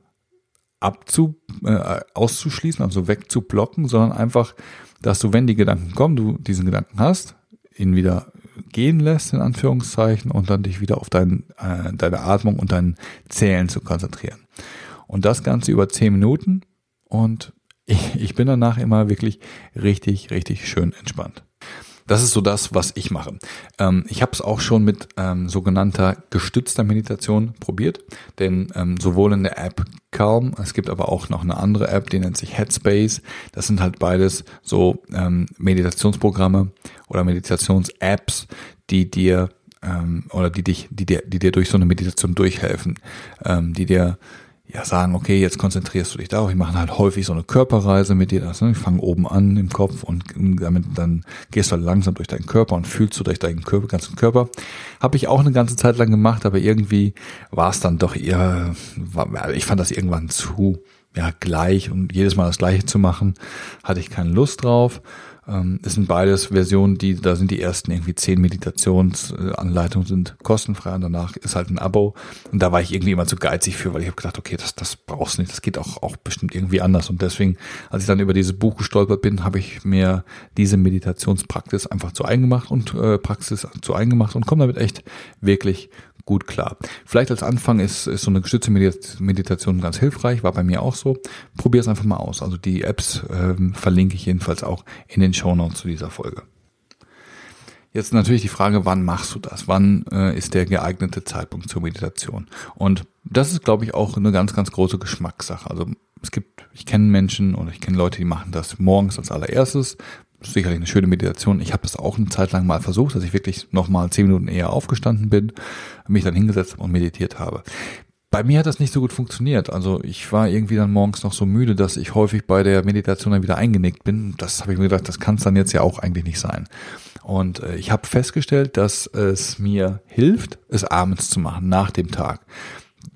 abzu, 0.84 1.40
äh, 1.64 2.00
auszuschließen, 2.12 2.84
also 2.84 3.08
wegzublocken, 3.08 3.88
sondern 3.88 4.12
einfach, 4.12 4.54
dass 5.00 5.18
du, 5.18 5.32
wenn 5.32 5.46
die 5.46 5.54
Gedanken 5.54 5.94
kommen, 5.94 6.14
du 6.14 6.36
diesen 6.38 6.66
Gedanken 6.66 6.98
hast, 6.98 7.36
ihn 7.76 7.96
wieder 7.96 8.32
gehen 8.70 9.00
lässt, 9.00 9.32
in 9.32 9.40
Anführungszeichen, 9.40 10.30
und 10.30 10.50
dann 10.50 10.62
dich 10.62 10.80
wieder 10.80 10.98
auf 10.98 11.08
dein, 11.08 11.44
äh, 11.58 11.92
deine 11.94 12.20
Atmung 12.20 12.58
und 12.58 12.70
dein 12.70 12.96
Zählen 13.28 13.68
zu 13.68 13.80
konzentrieren. 13.80 14.46
Und 15.06 15.24
das 15.24 15.42
Ganze 15.42 15.72
über 15.72 15.88
zehn 15.88 16.12
Minuten 16.12 16.60
und 17.04 17.52
ich, 17.86 18.14
ich 18.20 18.34
bin 18.34 18.46
danach 18.46 18.78
immer 18.78 19.08
wirklich 19.08 19.40
richtig, 19.74 20.30
richtig 20.30 20.68
schön 20.68 20.92
entspannt. 20.92 21.44
Das 22.06 22.22
ist 22.22 22.32
so 22.32 22.40
das, 22.40 22.74
was 22.74 22.92
ich 22.96 23.10
mache. 23.10 23.38
Ähm, 23.78 24.04
ich 24.08 24.22
habe 24.22 24.32
es 24.32 24.40
auch 24.40 24.60
schon 24.60 24.84
mit 24.84 25.08
ähm, 25.16 25.48
sogenannter 25.48 26.16
gestützter 26.30 26.84
Meditation 26.84 27.54
probiert, 27.60 28.00
denn 28.38 28.68
ähm, 28.74 28.98
sowohl 29.00 29.32
in 29.32 29.42
der 29.42 29.58
App 29.58 29.84
Calm, 30.10 30.54
es 30.62 30.74
gibt 30.74 30.90
aber 30.90 31.08
auch 31.08 31.28
noch 31.28 31.42
eine 31.42 31.56
andere 31.56 31.88
App, 31.88 32.10
die 32.10 32.20
nennt 32.20 32.36
sich 32.36 32.56
Headspace. 32.56 33.20
Das 33.52 33.66
sind 33.66 33.80
halt 33.80 33.98
beides 33.98 34.44
so 34.62 35.02
ähm, 35.12 35.46
Meditationsprogramme 35.58 36.70
oder 37.08 37.24
Meditations-Apps, 37.24 38.46
die 38.90 39.10
dir 39.10 39.48
ähm, 39.82 40.24
oder 40.30 40.50
die 40.50 40.62
dich, 40.62 40.88
die 40.90 41.06
dir, 41.06 41.22
die 41.26 41.38
dir 41.38 41.52
durch 41.52 41.68
so 41.68 41.76
eine 41.76 41.86
Meditation 41.86 42.34
durchhelfen, 42.34 42.98
ähm, 43.44 43.74
die 43.74 43.86
dir 43.86 44.18
ja 44.66 44.84
sagen, 44.84 45.14
okay, 45.14 45.40
jetzt 45.40 45.58
konzentrierst 45.58 46.14
du 46.14 46.18
dich 46.18 46.28
darauf. 46.28 46.50
Ich 46.50 46.56
mache 46.56 46.78
halt 46.78 46.96
häufig 46.98 47.26
so 47.26 47.32
eine 47.32 47.42
Körperreise 47.42 48.14
mit 48.14 48.30
dir. 48.30 48.40
Das, 48.40 48.60
ne? 48.60 48.70
Ich 48.70 48.78
fange 48.78 49.00
oben 49.00 49.26
an 49.28 49.56
im 49.56 49.68
Kopf 49.68 50.02
und 50.02 50.24
damit 50.36 50.84
dann 50.94 51.24
gehst 51.50 51.70
du 51.70 51.76
halt 51.76 51.84
langsam 51.84 52.14
durch 52.14 52.28
deinen 52.28 52.46
Körper 52.46 52.74
und 52.74 52.86
fühlst 52.86 53.18
du 53.20 53.24
durch 53.24 53.38
deinen 53.38 53.62
Körper, 53.62 53.86
ganzen 53.88 54.16
Körper. 54.16 54.48
Habe 55.00 55.16
ich 55.16 55.28
auch 55.28 55.40
eine 55.40 55.52
ganze 55.52 55.76
Zeit 55.76 55.98
lang 55.98 56.10
gemacht, 56.10 56.46
aber 56.46 56.58
irgendwie 56.58 57.14
war 57.50 57.70
es 57.70 57.80
dann 57.80 57.98
doch 57.98 58.16
eher, 58.16 58.74
war, 58.96 59.52
ich 59.52 59.66
fand 59.66 59.80
das 59.80 59.90
irgendwann 59.90 60.30
zu 60.30 60.78
ja, 61.16 61.30
gleich 61.38 61.90
und 61.90 62.12
jedes 62.12 62.36
Mal 62.36 62.46
das 62.46 62.58
Gleiche 62.58 62.86
zu 62.86 62.98
machen, 62.98 63.34
hatte 63.82 64.00
ich 64.00 64.10
keine 64.10 64.30
Lust 64.30 64.64
drauf. 64.64 65.00
Ähm, 65.46 65.78
es 65.84 65.94
sind 65.94 66.08
beides 66.08 66.46
Versionen, 66.46 66.96
die, 66.96 67.16
da 67.16 67.36
sind 67.36 67.50
die 67.50 67.60
ersten 67.60 67.90
irgendwie 67.90 68.14
zehn 68.14 68.40
Meditationsanleitungen 68.40 70.06
sind 70.06 70.36
kostenfrei 70.42 70.94
und 70.94 71.02
danach 71.02 71.36
ist 71.36 71.54
halt 71.54 71.70
ein 71.70 71.78
Abo. 71.78 72.14
Und 72.50 72.60
da 72.60 72.72
war 72.72 72.80
ich 72.80 72.94
irgendwie 72.94 73.12
immer 73.12 73.26
zu 73.26 73.36
geizig 73.36 73.76
für, 73.76 73.92
weil 73.92 74.00
ich 74.00 74.06
habe 74.06 74.16
gedacht, 74.16 74.38
okay, 74.38 74.56
das, 74.56 74.74
das 74.74 74.96
brauchst 74.96 75.36
du 75.36 75.42
nicht, 75.42 75.52
das 75.52 75.62
geht 75.62 75.78
auch, 75.78 76.02
auch 76.02 76.16
bestimmt 76.16 76.54
irgendwie 76.54 76.80
anders. 76.80 77.10
Und 77.10 77.20
deswegen, 77.20 77.56
als 77.90 78.02
ich 78.04 78.06
dann 78.06 78.20
über 78.20 78.32
dieses 78.32 78.58
Buch 78.58 78.76
gestolpert 78.76 79.22
bin, 79.22 79.44
habe 79.44 79.58
ich 79.58 79.84
mir 79.84 80.24
diese 80.56 80.76
Meditationspraxis 80.76 81.86
einfach 81.86 82.12
zu 82.12 82.24
eingemacht 82.24 82.70
und 82.70 82.94
äh, 82.94 83.18
Praxis 83.18 83.66
zu 83.82 83.94
eingemacht 83.94 84.36
und 84.36 84.46
komme 84.46 84.62
damit 84.62 84.78
echt 84.78 85.04
wirklich 85.40 85.90
gut 86.24 86.46
klar. 86.46 86.76
Vielleicht 87.04 87.30
als 87.30 87.42
Anfang 87.42 87.80
ist, 87.80 88.06
ist 88.06 88.22
so 88.22 88.30
eine 88.30 88.40
gestützte 88.40 88.70
Meditation 88.70 89.80
ganz 89.80 89.98
hilfreich, 89.98 90.42
war 90.42 90.52
bei 90.52 90.64
mir 90.64 90.82
auch 90.82 90.94
so. 90.94 91.18
Probier 91.56 91.80
es 91.80 91.88
einfach 91.88 92.04
mal 92.04 92.16
aus. 92.16 92.42
Also 92.42 92.56
die 92.56 92.82
Apps 92.82 93.22
ähm, 93.30 93.74
verlinke 93.74 94.14
ich 94.14 94.26
jedenfalls 94.26 94.62
auch 94.62 94.84
in 95.08 95.20
den 95.20 95.34
Show 95.34 95.54
Notes 95.54 95.78
zu 95.80 95.88
dieser 95.88 96.10
Folge. 96.10 96.42
Jetzt 97.92 98.12
natürlich 98.12 98.42
die 98.42 98.48
Frage, 98.48 98.84
wann 98.84 99.04
machst 99.04 99.34
du 99.36 99.38
das? 99.38 99.68
Wann 99.68 100.04
äh, 100.10 100.36
ist 100.36 100.54
der 100.54 100.66
geeignete 100.66 101.22
Zeitpunkt 101.22 101.68
zur 101.68 101.80
Meditation? 101.80 102.48
Und 102.74 103.04
das 103.22 103.52
ist, 103.52 103.64
glaube 103.64 103.84
ich, 103.84 103.94
auch 103.94 104.16
eine 104.16 104.32
ganz, 104.32 104.52
ganz 104.52 104.72
große 104.72 104.98
Geschmackssache. 104.98 105.70
Also 105.70 105.86
es 106.20 106.32
gibt, 106.32 106.66
ich 106.72 106.86
kenne 106.86 107.04
Menschen 107.04 107.54
oder 107.54 107.70
ich 107.70 107.80
kenne 107.80 107.96
Leute, 107.96 108.18
die 108.18 108.24
machen 108.24 108.50
das 108.50 108.80
morgens 108.80 109.16
als 109.18 109.30
allererstes, 109.30 109.96
sicherlich 110.46 110.76
eine 110.76 110.86
schöne 110.86 111.06
Meditation. 111.06 111.60
Ich 111.60 111.72
habe 111.72 111.82
das 111.82 111.96
auch 111.96 112.18
eine 112.18 112.28
Zeit 112.28 112.52
lang 112.52 112.66
mal 112.66 112.80
versucht, 112.80 113.14
dass 113.14 113.24
ich 113.24 113.32
wirklich 113.32 113.68
nochmal 113.72 114.10
zehn 114.10 114.26
Minuten 114.26 114.48
eher 114.48 114.70
aufgestanden 114.70 115.30
bin, 115.30 115.52
mich 116.08 116.24
dann 116.24 116.34
hingesetzt 116.34 116.78
und 116.78 116.92
meditiert 116.92 117.38
habe. 117.38 117.62
Bei 118.30 118.42
mir 118.42 118.58
hat 118.58 118.66
das 118.66 118.80
nicht 118.80 118.92
so 118.92 119.00
gut 119.00 119.12
funktioniert. 119.12 119.70
Also 119.70 120.02
ich 120.02 120.32
war 120.32 120.48
irgendwie 120.48 120.74
dann 120.74 120.90
morgens 120.90 121.22
noch 121.22 121.32
so 121.32 121.46
müde, 121.46 121.76
dass 121.76 121.96
ich 121.96 122.16
häufig 122.16 122.46
bei 122.46 122.64
der 122.64 122.84
Meditation 122.84 123.32
dann 123.32 123.44
wieder 123.44 123.56
eingenickt 123.56 124.02
bin. 124.02 124.34
Das 124.38 124.60
habe 124.60 124.72
ich 124.72 124.78
mir 124.78 124.88
gedacht, 124.88 125.08
das 125.08 125.20
kann 125.20 125.36
es 125.36 125.44
dann 125.44 125.54
jetzt 125.54 125.72
ja 125.72 125.82
auch 125.82 126.00
eigentlich 126.00 126.24
nicht 126.24 126.40
sein. 126.40 126.66
Und 127.22 127.60
äh, 127.60 127.76
ich 127.76 127.92
habe 127.92 128.08
festgestellt, 128.08 128.76
dass 128.76 129.06
es 129.06 129.60
mir 129.60 130.02
hilft, 130.06 130.58
es 130.68 130.82
abends 130.82 131.30
zu 131.30 131.38
machen, 131.38 131.68
nach 131.68 131.90
dem 131.92 132.10
Tag 132.10 132.40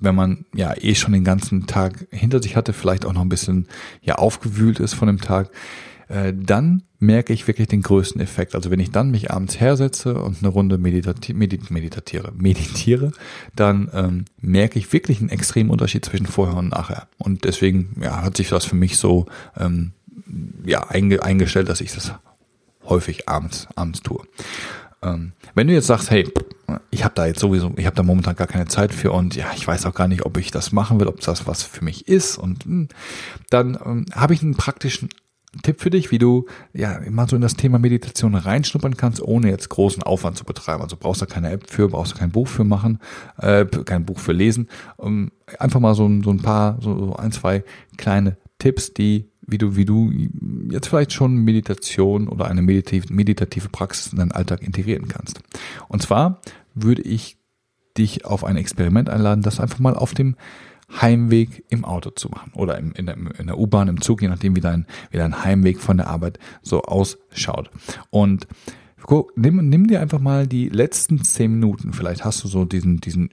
wenn 0.00 0.14
man 0.14 0.44
ja 0.54 0.74
eh 0.76 0.94
schon 0.94 1.12
den 1.12 1.24
ganzen 1.24 1.66
Tag 1.66 2.06
hinter 2.10 2.42
sich 2.42 2.56
hatte, 2.56 2.72
vielleicht 2.72 3.04
auch 3.04 3.12
noch 3.12 3.22
ein 3.22 3.28
bisschen 3.28 3.66
ja 4.00 4.16
aufgewühlt 4.16 4.80
ist 4.80 4.94
von 4.94 5.08
dem 5.08 5.20
Tag, 5.20 5.50
äh, 6.08 6.32
dann 6.34 6.82
merke 7.00 7.32
ich 7.32 7.46
wirklich 7.46 7.68
den 7.68 7.82
größten 7.82 8.20
Effekt. 8.20 8.54
Also 8.54 8.70
wenn 8.70 8.80
ich 8.80 8.90
dann 8.90 9.10
mich 9.10 9.30
abends 9.30 9.60
hersetze 9.60 10.14
und 10.14 10.38
eine 10.38 10.48
Runde 10.48 10.78
meditati 10.78 11.32
medit 11.32 11.70
meditiere, 11.70 12.32
meditiere, 12.36 13.12
dann 13.54 13.88
ähm, 13.92 14.24
merke 14.40 14.78
ich 14.78 14.92
wirklich 14.92 15.20
einen 15.20 15.28
extremen 15.28 15.70
Unterschied 15.70 16.04
zwischen 16.04 16.26
vorher 16.26 16.56
und 16.56 16.70
nachher. 16.70 17.06
Und 17.18 17.44
deswegen 17.44 18.00
ja, 18.02 18.22
hat 18.22 18.36
sich 18.36 18.48
das 18.48 18.64
für 18.64 18.76
mich 18.76 18.98
so 18.98 19.26
ähm, 19.56 19.92
ja, 20.64 20.88
einge 20.88 21.22
eingestellt, 21.22 21.68
dass 21.68 21.80
ich 21.80 21.92
das 21.92 22.12
häufig 22.84 23.28
abends, 23.28 23.68
abends 23.76 24.00
tue. 24.00 24.22
Ähm, 25.02 25.32
wenn 25.54 25.68
du 25.68 25.74
jetzt 25.74 25.86
sagst, 25.86 26.10
hey, 26.10 26.28
ich 26.90 27.04
habe 27.04 27.14
da 27.14 27.26
jetzt 27.26 27.40
sowieso, 27.40 27.72
ich 27.76 27.86
habe 27.86 27.96
da 27.96 28.02
momentan 28.02 28.34
gar 28.34 28.48
keine 28.48 28.66
Zeit 28.66 28.92
für 28.92 29.12
und 29.12 29.36
ja, 29.36 29.46
ich 29.54 29.66
weiß 29.66 29.86
auch 29.86 29.94
gar 29.94 30.08
nicht, 30.08 30.26
ob 30.26 30.36
ich 30.36 30.50
das 30.50 30.72
machen 30.72 30.98
will, 30.98 31.06
ob 31.06 31.20
das 31.20 31.46
was 31.46 31.62
für 31.62 31.84
mich 31.84 32.08
ist 32.08 32.36
und 32.36 32.64
hm, 32.64 32.88
dann 33.50 33.78
ähm, 33.84 34.06
habe 34.12 34.34
ich 34.34 34.42
einen 34.42 34.56
praktischen 34.56 35.08
Tipp 35.62 35.80
für 35.80 35.90
dich, 35.90 36.10
wie 36.10 36.18
du 36.18 36.46
ja 36.74 36.92
immer 36.96 37.26
so 37.26 37.34
in 37.34 37.42
das 37.42 37.56
Thema 37.56 37.78
Meditation 37.78 38.34
reinschnuppern 38.34 38.96
kannst, 38.96 39.22
ohne 39.22 39.48
jetzt 39.48 39.70
großen 39.70 40.02
Aufwand 40.02 40.36
zu 40.36 40.44
betreiben. 40.44 40.82
Also 40.82 40.96
brauchst 40.98 41.22
du 41.22 41.26
keine 41.26 41.50
App 41.50 41.70
für, 41.70 41.88
brauchst 41.88 42.12
du 42.12 42.18
kein 42.18 42.30
Buch 42.30 42.48
für 42.48 42.64
machen, 42.64 42.98
äh, 43.38 43.64
kein 43.64 44.04
Buch 44.04 44.18
für 44.18 44.32
lesen. 44.32 44.68
Um, 44.96 45.30
einfach 45.58 45.80
mal 45.80 45.94
so, 45.94 46.08
so 46.22 46.30
ein 46.30 46.42
paar, 46.42 46.78
so, 46.82 46.98
so 46.98 47.16
ein, 47.16 47.32
zwei 47.32 47.64
kleine 47.96 48.36
Tipps, 48.58 48.92
die 48.92 49.30
wie 49.48 49.56
du, 49.56 49.76
wie 49.76 49.86
du 49.86 50.12
jetzt 50.70 50.88
vielleicht 50.88 51.14
schon 51.14 51.36
Meditation 51.36 52.28
oder 52.28 52.44
eine 52.46 52.60
meditative, 52.60 53.12
meditative 53.12 53.70
Praxis 53.70 54.12
in 54.12 54.18
deinen 54.18 54.32
Alltag 54.32 54.62
integrieren 54.62 55.08
kannst. 55.08 55.40
Und 55.88 56.02
zwar 56.02 56.42
würde 56.74 57.00
ich 57.00 57.38
dich 57.96 58.26
auf 58.26 58.44
ein 58.44 58.58
Experiment 58.58 59.08
einladen, 59.08 59.42
das 59.42 59.58
einfach 59.58 59.78
mal 59.78 59.94
auf 59.94 60.12
dem 60.12 60.36
Heimweg 60.90 61.64
im 61.68 61.84
Auto 61.84 62.10
zu 62.10 62.28
machen 62.28 62.52
oder 62.54 62.78
im, 62.78 62.92
in 62.92 63.06
der, 63.06 63.16
in 63.16 63.46
der 63.46 63.58
U-Bahn, 63.58 63.88
im 63.88 64.00
Zug, 64.00 64.22
je 64.22 64.28
nachdem, 64.28 64.56
wie 64.56 64.60
dein, 64.60 64.86
wie 65.10 65.18
dein 65.18 65.44
Heimweg 65.44 65.80
von 65.80 65.98
der 65.98 66.08
Arbeit 66.08 66.38
so 66.62 66.82
ausschaut. 66.82 67.70
Und 68.10 68.46
nimm, 69.36 69.68
nimm 69.68 69.86
dir 69.86 70.00
einfach 70.00 70.18
mal 70.18 70.46
die 70.46 70.68
letzten 70.68 71.22
zehn 71.24 71.52
Minuten. 71.52 71.92
Vielleicht 71.92 72.24
hast 72.24 72.42
du 72.42 72.48
so 72.48 72.64
diesen, 72.64 73.00
diesen 73.00 73.30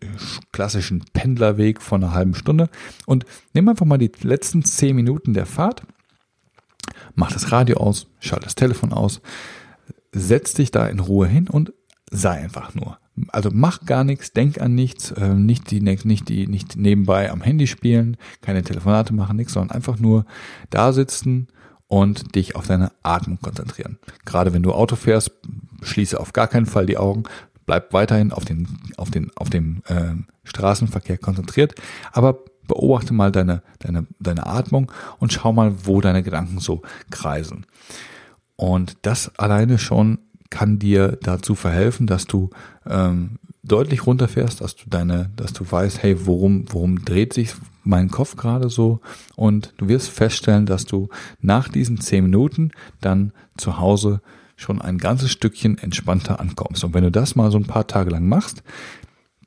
klassischen 0.51 1.03
Pendlerweg 1.13 1.81
von 1.81 2.03
einer 2.03 2.13
halben 2.13 2.35
Stunde 2.35 2.69
und 3.05 3.25
nimm 3.53 3.67
einfach 3.69 3.85
mal 3.85 3.97
die 3.97 4.11
letzten 4.21 4.63
zehn 4.63 4.95
Minuten 4.95 5.33
der 5.33 5.45
Fahrt. 5.45 5.83
Mach 7.15 7.31
das 7.31 7.51
Radio 7.51 7.77
aus, 7.77 8.07
schalt 8.19 8.45
das 8.45 8.55
Telefon 8.55 8.93
aus, 8.93 9.21
setz 10.11 10.53
dich 10.53 10.71
da 10.71 10.87
in 10.87 10.99
Ruhe 10.99 11.27
hin 11.27 11.47
und 11.49 11.73
sei 12.11 12.31
einfach 12.31 12.75
nur. 12.75 12.97
Also 13.29 13.49
mach 13.53 13.85
gar 13.85 14.03
nichts, 14.03 14.33
denk 14.33 14.59
an 14.59 14.75
nichts, 14.75 15.11
äh, 15.11 15.33
nicht 15.33 15.71
die, 15.71 15.79
nicht 15.81 16.29
die, 16.29 16.47
nicht 16.47 16.75
nebenbei 16.75 17.31
am 17.31 17.41
Handy 17.41 17.67
spielen, 17.67 18.17
keine 18.41 18.63
Telefonate 18.63 19.13
machen, 19.13 19.37
nichts, 19.37 19.53
sondern 19.53 19.75
einfach 19.75 19.99
nur 19.99 20.25
da 20.69 20.91
sitzen 20.91 21.47
und 21.87 22.35
dich 22.35 22.55
auf 22.55 22.67
deine 22.67 22.91
Atmung 23.03 23.39
konzentrieren. 23.41 23.99
Gerade 24.25 24.53
wenn 24.53 24.63
du 24.63 24.73
Auto 24.73 24.95
fährst, 24.95 25.31
schließe 25.81 26.19
auf 26.19 26.33
gar 26.33 26.47
keinen 26.47 26.65
Fall 26.65 26.85
die 26.85 26.97
Augen, 26.97 27.23
bleib 27.65 27.93
weiterhin 27.93 28.31
auf 28.31 28.43
den, 28.45 28.67
auf 28.97 29.11
den, 29.11 29.31
auf 29.35 29.49
dem 29.49 29.81
äh, 29.87 30.15
Straßenverkehr 30.43 31.17
konzentriert, 31.17 31.75
aber 32.11 32.39
beobachte 32.67 33.13
mal 33.13 33.31
deine, 33.31 33.61
deine, 33.79 34.07
deine 34.19 34.45
Atmung 34.45 34.91
und 35.19 35.31
schau 35.31 35.53
mal, 35.53 35.73
wo 35.85 36.01
deine 36.01 36.23
Gedanken 36.23 36.59
so 36.59 36.81
kreisen. 37.11 37.65
Und 38.55 38.97
das 39.01 39.37
alleine 39.37 39.77
schon 39.77 40.19
kann 40.49 40.79
dir 40.79 41.17
dazu 41.21 41.55
verhelfen, 41.55 42.07
dass 42.07 42.25
du 42.25 42.49
ähm, 42.87 43.39
deutlich 43.63 44.05
runterfährst, 44.05 44.61
dass 44.61 44.75
du 44.75 44.83
deine, 44.89 45.31
dass 45.35 45.53
du 45.53 45.69
weißt, 45.69 46.01
hey, 46.03 46.25
worum, 46.25 46.65
worum 46.69 47.03
dreht 47.03 47.33
sich 47.33 47.55
mein 47.83 48.09
Kopf 48.09 48.35
gerade 48.35 48.69
so? 48.69 49.01
Und 49.35 49.73
du 49.77 49.87
wirst 49.87 50.09
feststellen, 50.09 50.65
dass 50.65 50.85
du 50.85 51.09
nach 51.41 51.67
diesen 51.67 51.99
zehn 51.99 52.23
Minuten 52.25 52.71
dann 53.01 53.33
zu 53.57 53.79
Hause 53.79 54.21
schon 54.55 54.81
ein 54.81 54.97
ganzes 54.97 55.31
Stückchen 55.31 55.77
entspannter 55.77 56.39
ankommst. 56.39 56.83
Und 56.83 56.93
wenn 56.93 57.03
du 57.03 57.11
das 57.11 57.35
mal 57.35 57.51
so 57.51 57.57
ein 57.57 57.65
paar 57.65 57.87
Tage 57.87 58.11
lang 58.11 58.27
machst, 58.27 58.63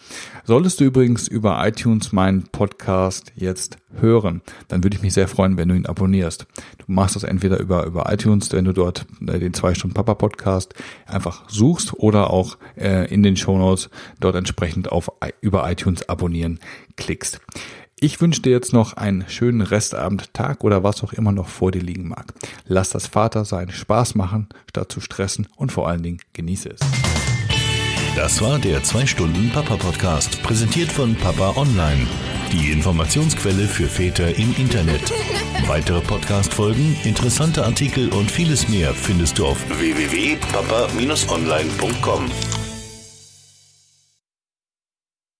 Solltest 0.44 0.80
du 0.80 0.84
übrigens 0.84 1.28
über 1.28 1.64
iTunes 1.66 2.12
meinen 2.12 2.44
Podcast 2.44 3.32
jetzt 3.36 3.78
hören, 4.00 4.42
dann 4.68 4.82
würde 4.82 4.96
ich 4.96 5.02
mich 5.02 5.14
sehr 5.14 5.28
freuen, 5.28 5.56
wenn 5.56 5.68
du 5.68 5.74
ihn 5.74 5.86
abonnierst. 5.86 6.46
Du 6.78 6.84
machst 6.88 7.16
das 7.16 7.24
entweder 7.24 7.58
über, 7.58 7.86
über 7.86 8.12
iTunes, 8.12 8.52
wenn 8.52 8.64
du 8.64 8.72
dort 8.72 9.06
äh, 9.26 9.38
den 9.38 9.54
zwei 9.54 9.74
Stunden 9.74 9.94
Papa 9.94 10.14
Podcast 10.14 10.74
einfach 11.06 11.48
suchst 11.48 11.94
oder 11.94 12.30
auch 12.30 12.58
äh, 12.76 13.12
in 13.12 13.22
den 13.22 13.36
Show 13.36 13.56
Notes 13.56 13.90
dort 14.18 14.36
entsprechend 14.36 14.90
auf 14.90 15.10
über 15.40 15.70
iTunes 15.70 16.08
abonnieren 16.08 16.58
klickst. 16.96 17.40
Ich 18.02 18.18
wünsche 18.22 18.40
dir 18.40 18.52
jetzt 18.52 18.72
noch 18.72 18.94
einen 18.94 19.26
schönen 19.28 19.60
Restabend, 19.60 20.32
Tag 20.32 20.64
oder 20.64 20.82
was 20.82 21.04
auch 21.04 21.12
immer 21.12 21.32
noch 21.32 21.48
vor 21.48 21.70
dir 21.70 21.82
liegen 21.82 22.08
mag. 22.08 22.32
Lass 22.64 22.88
das 22.88 23.06
Vater 23.06 23.44
sein 23.44 23.70
Spaß 23.70 24.14
machen, 24.14 24.48
statt 24.70 24.90
zu 24.90 25.02
stressen 25.02 25.48
und 25.56 25.70
vor 25.70 25.86
allen 25.86 26.02
Dingen 26.02 26.22
genieße 26.32 26.70
es. 26.70 26.80
Das 28.16 28.40
war 28.40 28.58
der 28.58 28.82
2-Stunden-Papa-Podcast, 28.82 30.42
präsentiert 30.42 30.90
von 30.90 31.14
Papa 31.14 31.52
Online. 31.56 32.06
Die 32.52 32.72
Informationsquelle 32.72 33.68
für 33.68 33.86
Väter 33.86 34.34
im 34.34 34.56
Internet. 34.56 35.12
Weitere 35.66 36.00
Podcast-Folgen, 36.00 36.96
interessante 37.04 37.66
Artikel 37.66 38.08
und 38.14 38.30
vieles 38.30 38.66
mehr 38.68 38.94
findest 38.94 39.38
du 39.38 39.44
auf 39.46 39.62
www.papa-online.com. 39.78 42.30